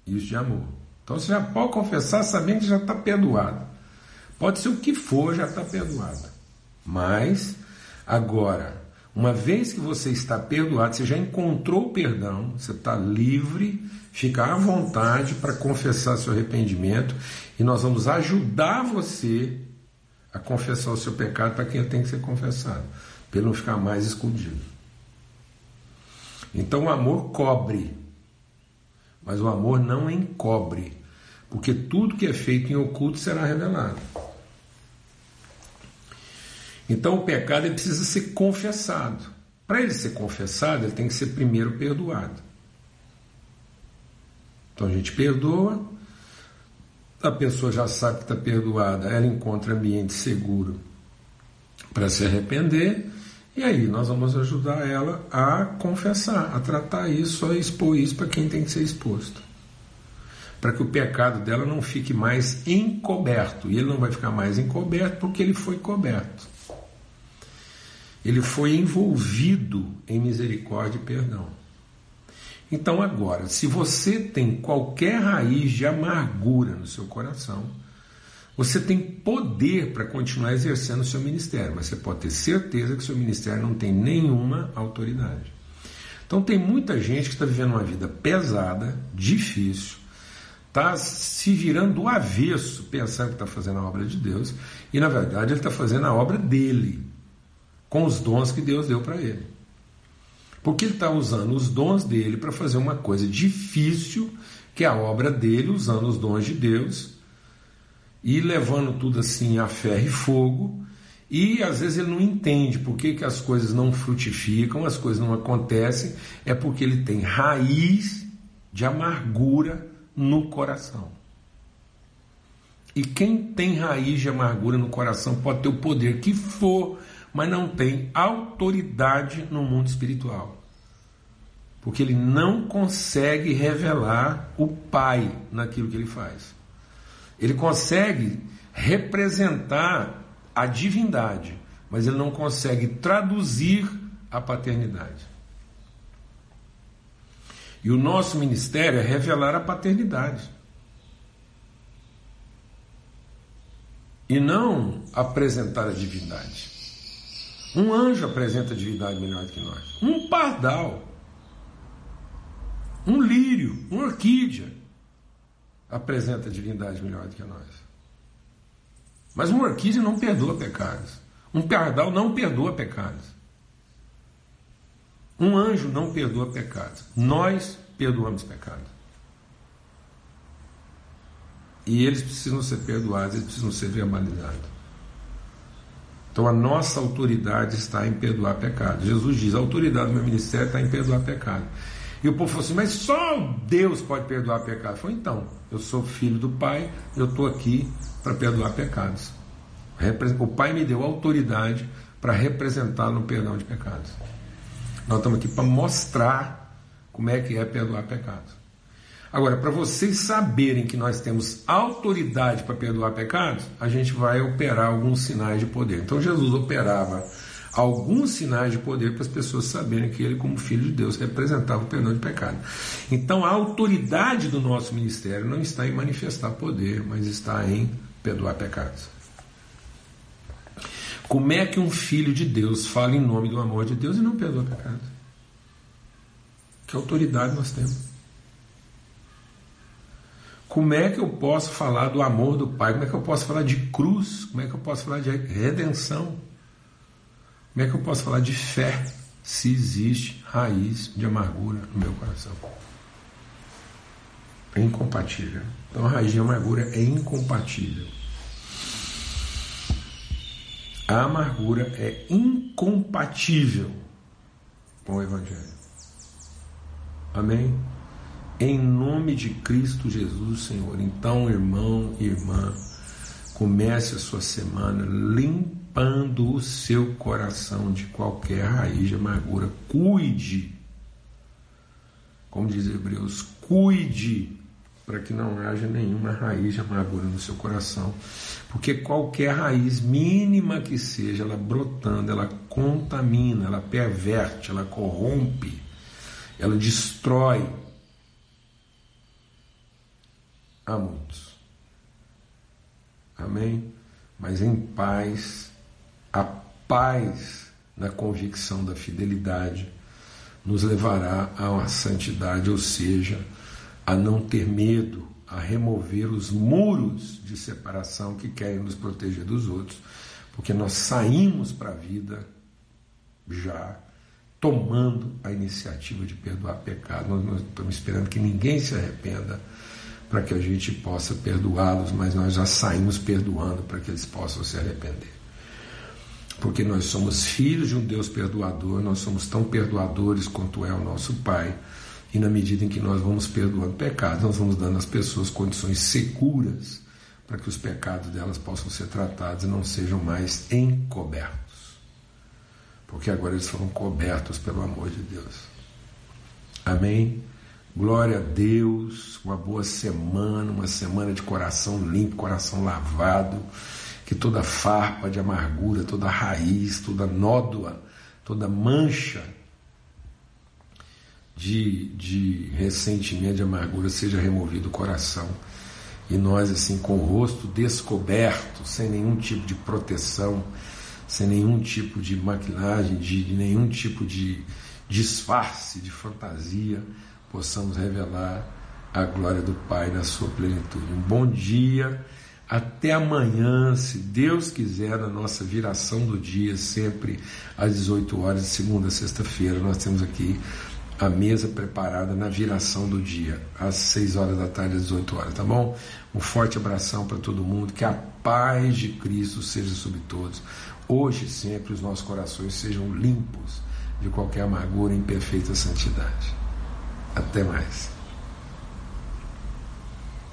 isso 0.06 0.24
de 0.24 0.36
amor. 0.36 0.66
Então 1.04 1.20
você 1.20 1.26
já 1.26 1.42
pode 1.42 1.72
confessar 1.74 2.22
sabendo 2.22 2.60
que 2.60 2.68
já 2.68 2.78
está 2.78 2.94
perdoado. 2.94 3.66
Pode 4.38 4.60
ser 4.60 4.70
o 4.70 4.78
que 4.78 4.94
for, 4.94 5.34
já 5.34 5.44
está 5.44 5.62
perdoado. 5.62 6.26
Mas, 6.86 7.54
agora, 8.06 8.77
uma 9.18 9.32
vez 9.32 9.72
que 9.72 9.80
você 9.80 10.10
está 10.10 10.38
perdoado, 10.38 10.96
você 10.96 11.04
já 11.04 11.18
encontrou 11.18 11.88
o 11.88 11.92
perdão, 11.92 12.54
você 12.56 12.72
está 12.72 12.96
livre 12.96 13.84
Fica 14.18 14.46
à 14.46 14.56
vontade 14.56 15.36
para 15.36 15.52
confessar 15.52 16.16
seu 16.16 16.32
arrependimento 16.32 17.14
e 17.56 17.62
nós 17.62 17.84
vamos 17.84 18.08
ajudar 18.08 18.82
você 18.82 19.60
a 20.32 20.40
confessar 20.40 20.90
o 20.90 20.96
seu 20.96 21.12
pecado 21.12 21.54
para 21.54 21.64
quem 21.64 21.84
tem 21.84 22.02
que 22.02 22.08
ser 22.08 22.20
confessado, 22.20 22.82
para 23.30 23.40
não 23.40 23.54
ficar 23.54 23.76
mais 23.76 24.06
escondido. 24.06 24.58
Então 26.52 26.86
o 26.86 26.90
amor 26.90 27.30
cobre, 27.30 27.96
mas 29.22 29.40
o 29.40 29.46
amor 29.46 29.78
não 29.78 30.10
encobre, 30.10 31.00
porque 31.48 31.72
tudo 31.72 32.16
que 32.16 32.26
é 32.26 32.32
feito 32.32 32.72
em 32.72 32.74
oculto 32.74 33.18
será 33.18 33.46
revelado. 33.46 34.00
Então 36.88 37.16
o 37.16 37.24
pecado 37.24 37.66
ele 37.66 37.74
precisa 37.74 38.04
ser 38.04 38.32
confessado. 38.32 39.24
Para 39.66 39.82
ele 39.82 39.92
ser 39.92 40.10
confessado, 40.10 40.84
ele 40.84 40.92
tem 40.92 41.08
que 41.08 41.14
ser 41.14 41.26
primeiro 41.26 41.72
perdoado. 41.72 42.42
Então 44.74 44.86
a 44.86 44.90
gente 44.90 45.12
perdoa, 45.12 45.84
a 47.22 47.30
pessoa 47.30 47.70
já 47.70 47.86
sabe 47.86 48.18
que 48.18 48.22
está 48.22 48.36
perdoada, 48.36 49.08
ela 49.08 49.26
encontra 49.26 49.74
ambiente 49.74 50.12
seguro 50.12 50.80
para 51.92 52.08
se 52.08 52.24
arrepender, 52.24 53.10
e 53.56 53.64
aí 53.64 53.88
nós 53.88 54.06
vamos 54.06 54.36
ajudar 54.36 54.88
ela 54.88 55.26
a 55.32 55.64
confessar, 55.64 56.54
a 56.54 56.60
tratar 56.60 57.08
isso, 57.08 57.44
a 57.44 57.56
expor 57.56 57.98
isso 57.98 58.14
para 58.14 58.28
quem 58.28 58.48
tem 58.48 58.62
que 58.62 58.70
ser 58.70 58.82
exposto. 58.82 59.42
Para 60.60 60.72
que 60.72 60.80
o 60.80 60.86
pecado 60.86 61.44
dela 61.44 61.66
não 61.66 61.82
fique 61.82 62.14
mais 62.14 62.64
encoberto. 62.68 63.68
E 63.68 63.76
ele 63.76 63.88
não 63.88 63.98
vai 63.98 64.12
ficar 64.12 64.30
mais 64.30 64.58
encoberto 64.58 65.18
porque 65.18 65.42
ele 65.42 65.54
foi 65.54 65.76
coberto. 65.76 66.46
Ele 68.24 68.40
foi 68.42 68.74
envolvido 68.76 69.86
em 70.06 70.20
misericórdia 70.20 70.98
e 70.98 71.02
perdão. 71.02 71.48
Então, 72.70 73.00
agora, 73.00 73.48
se 73.48 73.66
você 73.66 74.18
tem 74.18 74.56
qualquer 74.56 75.20
raiz 75.20 75.72
de 75.72 75.86
amargura 75.86 76.72
no 76.72 76.86
seu 76.86 77.04
coração, 77.06 77.64
você 78.56 78.80
tem 78.80 78.98
poder 79.00 79.92
para 79.92 80.04
continuar 80.04 80.52
exercendo 80.52 81.00
o 81.00 81.04
seu 81.04 81.20
ministério, 81.20 81.74
mas 81.74 81.86
você 81.86 81.96
pode 81.96 82.20
ter 82.20 82.30
certeza 82.30 82.94
que 82.94 83.02
o 83.02 83.06
seu 83.06 83.16
ministério 83.16 83.62
não 83.62 83.74
tem 83.74 83.92
nenhuma 83.92 84.70
autoridade. 84.74 85.52
Então, 86.26 86.42
tem 86.42 86.58
muita 86.58 87.00
gente 87.00 87.28
que 87.28 87.34
está 87.34 87.46
vivendo 87.46 87.70
uma 87.70 87.84
vida 87.84 88.06
pesada, 88.06 88.98
difícil, 89.14 89.96
está 90.68 90.96
se 90.96 91.52
virando 91.52 91.94
do 91.94 92.08
avesso, 92.08 92.82
pensando 92.84 93.28
que 93.28 93.34
está 93.34 93.46
fazendo 93.46 93.78
a 93.78 93.84
obra 93.84 94.04
de 94.04 94.16
Deus, 94.16 94.54
e 94.92 95.00
na 95.00 95.08
verdade 95.08 95.52
ele 95.52 95.60
está 95.60 95.70
fazendo 95.70 96.06
a 96.06 96.12
obra 96.12 96.36
dele, 96.36 97.02
com 97.88 98.04
os 98.04 98.20
dons 98.20 98.52
que 98.52 98.60
Deus 98.60 98.88
deu 98.88 99.00
para 99.00 99.16
ele. 99.16 99.46
Porque 100.62 100.84
ele 100.84 100.94
está 100.94 101.10
usando 101.10 101.54
os 101.54 101.68
dons 101.68 102.04
dele 102.04 102.36
para 102.36 102.52
fazer 102.52 102.76
uma 102.76 102.96
coisa 102.96 103.26
difícil 103.26 104.32
que 104.74 104.84
é 104.84 104.86
a 104.86 104.94
obra 104.94 105.28
dele, 105.28 105.70
usando 105.70 106.06
os 106.06 106.16
dons 106.16 106.44
de 106.44 106.54
Deus 106.54 107.14
e 108.22 108.40
levando 108.40 108.96
tudo 108.96 109.18
assim 109.18 109.58
a 109.58 109.66
ferro 109.66 110.06
e 110.06 110.08
fogo. 110.08 110.86
E 111.28 111.64
às 111.64 111.80
vezes 111.80 111.98
ele 111.98 112.10
não 112.10 112.20
entende 112.20 112.78
por 112.78 112.96
que, 112.96 113.14
que 113.14 113.24
as 113.24 113.40
coisas 113.40 113.74
não 113.74 113.92
frutificam, 113.92 114.86
as 114.86 114.96
coisas 114.96 115.20
não 115.20 115.34
acontecem, 115.34 116.14
é 116.44 116.54
porque 116.54 116.84
ele 116.84 117.02
tem 117.02 117.20
raiz 117.20 118.24
de 118.72 118.84
amargura 118.84 119.84
no 120.14 120.48
coração. 120.48 121.10
E 122.94 123.02
quem 123.02 123.42
tem 123.42 123.74
raiz 123.74 124.20
de 124.20 124.28
amargura 124.28 124.78
no 124.78 124.88
coração 124.88 125.34
pode 125.36 125.60
ter 125.60 125.68
o 125.68 125.76
poder 125.76 126.20
que 126.20 126.32
for, 126.32 126.98
mas 127.32 127.48
não 127.48 127.68
tem 127.68 128.10
autoridade 128.14 129.46
no 129.50 129.62
mundo 129.62 129.86
espiritual. 129.86 130.56
Porque 131.80 132.02
ele 132.02 132.14
não 132.14 132.66
consegue 132.66 133.52
revelar 133.52 134.50
o 134.56 134.68
Pai 134.68 135.30
naquilo 135.50 135.88
que 135.88 135.96
ele 135.96 136.06
faz. 136.06 136.54
Ele 137.38 137.54
consegue 137.54 138.40
representar 138.72 140.22
a 140.54 140.66
divindade, 140.66 141.56
mas 141.90 142.06
ele 142.06 142.16
não 142.16 142.30
consegue 142.30 142.88
traduzir 142.88 143.88
a 144.30 144.40
paternidade. 144.40 145.26
E 147.82 147.90
o 147.90 147.96
nosso 147.96 148.38
ministério 148.38 148.98
é 148.98 149.02
revelar 149.02 149.54
a 149.54 149.60
paternidade. 149.60 150.50
E 154.28 154.38
não 154.38 155.02
apresentar 155.12 155.88
a 155.88 155.92
divindade. 155.92 156.77
Um 157.76 157.92
anjo 157.92 158.26
apresenta 158.26 158.74
divindade 158.74 159.20
melhor 159.20 159.44
do 159.44 159.52
que 159.52 159.60
nós. 159.60 160.02
Um 160.02 160.28
pardal. 160.28 161.02
Um 163.06 163.22
lírio, 163.22 163.86
uma 163.90 164.04
orquídea 164.04 164.72
apresenta 165.88 166.50
divindade 166.50 167.02
melhor 167.02 167.26
do 167.26 167.34
que 167.34 167.42
nós. 167.42 167.66
Mas 169.34 169.50
uma 169.50 169.64
orquídea 169.64 170.02
não 170.02 170.18
perdoa 170.18 170.56
pecados. 170.56 171.18
Um 171.52 171.62
pardal 171.62 172.10
não 172.10 172.34
perdoa 172.34 172.72
pecados. 172.74 173.24
Um 175.38 175.56
anjo 175.56 175.88
não 175.88 176.12
perdoa 176.12 176.50
pecados. 176.50 177.04
Nós 177.14 177.78
perdoamos 177.96 178.42
pecados. 178.42 178.88
E 181.86 182.04
eles 182.04 182.20
precisam 182.20 182.62
ser 182.62 182.78
perdoados, 182.78 183.34
eles 183.34 183.46
precisam 183.46 183.72
ser 183.72 183.88
verbalizados. 183.88 184.77
Então 186.32 186.46
a 186.46 186.52
nossa 186.52 187.00
autoridade 187.00 187.76
está 187.76 188.06
em 188.06 188.12
perdoar 188.12 188.54
pecados. 188.54 189.04
Jesus 189.04 189.36
diz: 189.36 189.54
a 189.54 189.58
autoridade 189.58 190.08
do 190.08 190.14
meu 190.14 190.24
ministério 190.24 190.66
está 190.66 190.80
em 190.80 190.88
perdoar 190.88 191.20
pecados. 191.20 191.66
E 192.22 192.28
o 192.28 192.32
povo 192.34 192.50
falou 192.50 192.64
assim: 192.64 192.74
mas 192.74 192.90
só 192.90 193.54
Deus 193.66 194.00
pode 194.00 194.26
perdoar 194.26 194.60
pecados. 194.60 195.00
Falei, 195.00 195.16
então, 195.16 195.44
eu 195.70 195.78
sou 195.78 196.02
filho 196.02 196.38
do 196.38 196.48
Pai, 196.48 196.90
eu 197.16 197.26
estou 197.26 197.46
aqui 197.46 197.88
para 198.22 198.34
perdoar 198.34 198.70
pecados. 198.72 199.32
O 200.38 200.46
Pai 200.46 200.72
me 200.72 200.84
deu 200.84 201.02
autoridade 201.02 201.88
para 202.20 202.32
representar 202.32 203.10
no 203.10 203.22
perdão 203.22 203.56
de 203.56 203.64
pecados. 203.64 204.12
Nós 205.06 205.18
estamos 205.18 205.38
aqui 205.38 205.48
para 205.48 205.64
mostrar 205.64 206.76
como 207.12 207.30
é 207.30 207.40
que 207.40 207.56
é 207.56 207.64
perdoar 207.64 208.02
pecados. 208.04 208.57
Agora, 209.32 209.56
para 209.58 209.70
vocês 209.70 210.18
saberem 210.20 210.86
que 210.86 210.96
nós 210.96 211.20
temos 211.20 211.62
autoridade 211.66 212.62
para 212.62 212.74
perdoar 212.74 213.12
pecados, 213.12 213.64
a 213.78 213.88
gente 213.88 214.12
vai 214.12 214.40
operar 214.40 214.86
alguns 214.86 215.20
sinais 215.20 215.60
de 215.60 215.66
poder. 215.66 216.02
Então, 216.02 216.20
Jesus 216.20 216.54
operava 216.54 217.24
alguns 217.72 218.30
sinais 218.30 218.72
de 218.72 218.78
poder 218.78 219.12
para 219.12 219.22
as 219.22 219.28
pessoas 219.28 219.66
saberem 219.66 220.10
que 220.10 220.22
ele, 220.22 220.36
como 220.36 220.58
filho 220.58 220.84
de 220.84 220.92
Deus, 220.92 221.16
representava 221.16 221.84
o 221.84 221.86
perdão 221.86 222.14
de 222.14 222.20
pecado. 222.20 222.56
Então, 223.12 223.44
a 223.44 223.50
autoridade 223.50 224.48
do 224.48 224.60
nosso 224.60 224.94
ministério 224.94 225.46
não 225.46 225.60
está 225.60 225.86
em 225.86 225.92
manifestar 225.92 226.50
poder, 226.52 227.04
mas 227.04 227.26
está 227.26 227.64
em 227.66 227.90
perdoar 228.22 228.54
pecados. 228.54 229.08
Como 231.28 231.52
é 231.52 231.66
que 231.66 231.78
um 231.78 231.90
filho 231.90 232.32
de 232.32 232.46
Deus 232.46 232.86
fala 232.86 233.14
em 233.14 233.20
nome 233.20 233.50
do 233.50 233.60
amor 233.60 233.84
de 233.84 233.94
Deus 233.94 234.16
e 234.16 234.20
não 234.20 234.34
perdoa 234.34 234.64
pecados? 234.64 235.06
Que 236.86 236.96
autoridade 236.96 237.54
nós 237.54 237.70
temos? 237.70 238.17
Como 240.68 240.92
é 240.92 241.08
que 241.08 241.18
eu 241.18 241.28
posso 241.28 241.70
falar 241.70 242.10
do 242.10 242.20
amor 242.20 242.56
do 242.56 242.68
Pai? 242.68 242.92
Como 242.92 243.04
é 243.04 243.08
que 243.08 243.14
eu 243.14 243.22
posso 243.22 243.46
falar 243.46 243.62
de 243.62 243.76
cruz? 243.86 244.44
Como 244.44 244.60
é 244.60 244.66
que 244.66 244.74
eu 244.74 244.78
posso 244.78 245.04
falar 245.04 245.20
de 245.20 245.30
redenção? 245.30 246.38
Como 247.72 247.86
é 247.86 247.88
que 247.88 247.94
eu 247.94 248.02
posso 248.02 248.22
falar 248.22 248.40
de 248.40 248.52
fé 248.52 249.06
se 249.42 249.72
existe 249.72 250.44
raiz 250.46 251.10
de 251.16 251.24
amargura 251.24 251.80
no 251.94 251.98
meu 251.98 252.12
coração? 252.14 252.52
É 254.74 254.80
incompatível. 254.80 255.62
Então 255.90 256.04
a 256.04 256.10
raiz 256.10 256.32
de 256.32 256.38
amargura 256.38 256.82
é 256.94 257.02
incompatível. 257.02 258.06
A 261.08 261.22
amargura 261.22 261.90
é 261.96 262.26
incompatível 262.28 263.90
com 265.06 265.16
o 265.16 265.22
Evangelho. 265.22 265.78
Amém? 267.32 267.74
Em 268.60 268.78
nome 268.78 269.34
de 269.34 269.50
Cristo 269.50 270.10
Jesus, 270.10 270.64
Senhor. 270.64 271.00
Então, 271.00 271.48
irmão 271.48 272.14
e 272.18 272.24
irmã, 272.24 272.74
comece 273.54 274.16
a 274.16 274.18
sua 274.18 274.40
semana 274.40 275.04
limpa 275.04 275.78
limpando 275.98 276.54
o 276.54 276.60
seu 276.60 277.14
coração 277.14 277.92
de 277.92 278.04
qualquer 278.06 278.64
raiz 278.64 279.08
de 279.08 279.14
amargura. 279.14 279.68
Cuide, 279.88 280.74
como 282.50 282.68
diz 282.68 282.86
Hebreus, 282.86 283.42
cuide 283.60 284.56
para 285.04 285.20
que 285.20 285.32
não 285.32 285.58
haja 285.58 285.86
nenhuma 285.86 286.32
raiz 286.32 286.74
de 286.74 286.80
amargura 286.80 287.24
no 287.24 287.40
seu 287.40 287.54
coração, 287.54 288.14
porque 288.68 288.94
qualquer 288.94 289.54
raiz 289.54 290.00
mínima 290.00 290.80
que 290.80 290.98
seja, 290.98 291.42
ela 291.42 291.56
brotando, 291.56 292.30
ela 292.30 292.46
contamina, 292.68 293.64
ela 293.64 293.80
perverte, 293.80 294.70
ela 294.70 294.84
corrompe, 294.84 295.80
ela 296.58 296.76
destrói 296.76 297.66
a 300.88 300.98
muitos. 300.98 301.56
Amém? 303.36 303.92
Mas 304.38 304.60
em 304.60 304.74
paz 304.76 305.70
a 306.32 306.44
paz 306.44 307.68
na 307.96 308.08
convicção 308.08 308.84
da 308.84 308.94
fidelidade 308.94 309.92
nos 310.64 310.82
levará 310.82 311.50
a 311.56 311.70
uma 311.70 311.88
santidade, 311.88 312.70
ou 312.70 312.78
seja, 312.78 313.44
a 314.06 314.14
não 314.14 314.40
ter 314.40 314.66
medo, 314.66 315.26
a 315.46 315.58
remover 315.58 316.30
os 316.30 316.50
muros 316.50 317.42
de 317.44 317.56
separação 317.56 318.36
que 318.36 318.48
querem 318.48 318.80
nos 318.80 318.94
proteger 318.94 319.44
dos 319.44 319.66
outros, 319.66 319.98
porque 320.54 320.72
nós 320.74 320.92
saímos 320.92 321.72
para 321.72 321.90
a 321.90 321.94
vida 321.94 322.46
já 323.48 323.98
tomando 324.60 325.32
a 325.42 325.50
iniciativa 325.50 326.26
de 326.26 326.34
perdoar 326.34 326.74
pecado. 326.78 327.28
Nós 327.28 327.44
não 327.44 327.56
estamos 327.56 327.94
esperando 327.94 328.28
que 328.28 328.38
ninguém 328.38 328.78
se 328.80 328.94
arrependa 328.94 329.60
para 330.28 330.42
que 330.42 330.54
a 330.54 330.58
gente 330.58 330.92
possa 330.92 331.34
perdoá-los, 331.34 332.12
mas 332.12 332.34
nós 332.34 332.54
já 332.54 332.66
saímos 332.66 333.18
perdoando 333.18 333.82
para 333.82 333.98
que 334.00 334.10
eles 334.10 334.26
possam 334.26 334.62
se 334.62 334.76
arrepender 334.76 335.38
porque 336.60 336.82
nós 336.82 337.04
somos 337.04 337.46
filhos 337.46 337.88
de 337.88 337.96
um 337.96 338.04
Deus 338.04 338.28
perdoador, 338.28 339.00
nós 339.00 339.20
somos 339.20 339.46
tão 339.46 339.64
perdoadores 339.64 340.48
quanto 340.48 340.84
é 340.84 340.92
o 340.92 341.02
nosso 341.02 341.34
Pai. 341.34 341.76
E 342.34 342.38
na 342.38 342.48
medida 342.48 342.84
em 342.84 342.88
que 342.88 343.00
nós 343.00 343.20
vamos 343.20 343.46
perdoando 343.46 343.94
pecados, 343.94 344.42
nós 344.42 344.56
vamos 344.56 344.76
dando 344.76 344.98
às 344.98 345.06
pessoas 345.06 345.48
condições 345.48 345.98
seguras 346.00 347.00
para 347.46 347.56
que 347.56 347.68
os 347.68 347.78
pecados 347.78 348.28
delas 348.30 348.58
possam 348.58 348.90
ser 348.90 349.06
tratados 349.06 349.64
e 349.64 349.66
não 349.66 349.82
sejam 349.82 350.18
mais 350.18 350.70
encobertos. 350.70 351.96
Porque 353.06 353.30
agora 353.30 353.54
eles 353.54 353.68
foram 353.68 353.88
cobertos 353.88 354.58
pelo 354.58 354.82
amor 354.82 355.08
de 355.08 355.22
Deus. 355.22 355.54
Amém? 356.84 357.42
Glória 357.98 358.38
a 358.38 358.40
Deus, 358.40 359.40
uma 359.44 359.56
boa 359.56 359.82
semana, 359.82 360.70
uma 360.70 360.86
semana 360.86 361.32
de 361.32 361.42
coração 361.42 362.08
limpo, 362.08 362.36
coração 362.36 362.84
lavado 362.84 363.60
que 364.24 364.36
toda 364.36 364.62
farpa 364.62 365.28
de 365.28 365.40
amargura, 365.40 366.04
toda 366.04 366.28
raiz, 366.28 367.00
toda 367.00 367.26
nódoa, 367.26 368.00
toda 368.44 368.68
mancha 368.68 369.42
de, 371.56 372.04
de 372.10 372.70
ressentimento, 372.76 373.56
de 373.56 373.62
amargura 373.64 374.08
seja 374.08 374.40
removido 374.40 374.84
do 374.84 374.90
coração. 374.90 375.48
E 376.30 376.34
nós, 376.38 376.70
assim, 376.70 376.98
com 376.98 377.14
o 377.14 377.26
rosto 377.26 377.66
descoberto, 377.66 378.86
sem 378.86 379.10
nenhum 379.10 379.34
tipo 379.34 379.66
de 379.66 379.74
proteção, 379.74 380.62
sem 381.26 381.48
nenhum 381.48 381.80
tipo 381.80 382.20
de 382.20 382.36
maquilagem, 382.36 383.16
de, 383.16 383.42
de 383.42 383.54
nenhum 383.54 383.88
tipo 383.88 384.24
de 384.24 384.62
disfarce, 385.08 385.98
de 385.98 386.12
fantasia, 386.12 387.02
possamos 387.50 387.96
revelar 387.96 388.66
a 389.12 389.24
glória 389.24 389.62
do 389.62 389.74
Pai 389.88 390.10
na 390.10 390.22
sua 390.22 390.48
plenitude. 390.48 391.12
Um 391.12 391.20
bom 391.20 391.46
dia 391.46 392.24
até 392.68 393.12
amanhã, 393.12 393.96
se 393.96 394.18
Deus 394.18 394.70
quiser, 394.70 395.16
na 395.16 395.28
nossa 395.28 395.64
viração 395.64 396.26
do 396.26 396.38
dia, 396.38 396.76
sempre 396.76 397.40
às 397.78 397.94
18 397.94 398.42
horas, 398.42 398.62
de 398.62 398.68
segunda 398.68 399.08
a 399.08 399.10
sexta-feira, 399.10 399.78
nós 399.78 399.96
temos 399.96 400.22
aqui 400.22 400.60
a 401.18 401.30
mesa 401.30 401.66
preparada 401.68 402.34
na 402.34 402.50
viração 402.50 403.08
do 403.08 403.22
dia, 403.22 403.60
às 403.80 403.94
6 403.94 404.36
horas 404.36 404.58
da 404.58 404.68
tarde, 404.68 404.96
às 404.96 405.02
18 405.04 405.36
horas, 405.36 405.54
tá 405.54 405.64
bom? 405.64 405.96
Um 406.34 406.40
forte 406.40 406.76
abração 406.76 407.26
para 407.26 407.38
todo 407.38 407.64
mundo, 407.64 407.94
que 407.94 408.04
a 408.04 408.12
paz 408.12 408.96
de 408.98 409.08
Cristo 409.14 409.62
seja 409.62 409.94
sobre 409.94 410.20
todos. 410.28 410.62
Hoje 411.08 411.46
e 411.46 411.48
sempre 411.48 411.94
os 411.94 412.02
nossos 412.02 412.24
corações 412.24 412.74
sejam 412.74 413.10
limpos 413.14 413.80
de 414.20 414.28
qualquer 414.28 414.60
amargura 414.60 415.14
em 415.14 415.22
perfeita 415.22 415.74
santidade. 415.74 416.54
Até 417.38 417.62
mais. 417.62 418.17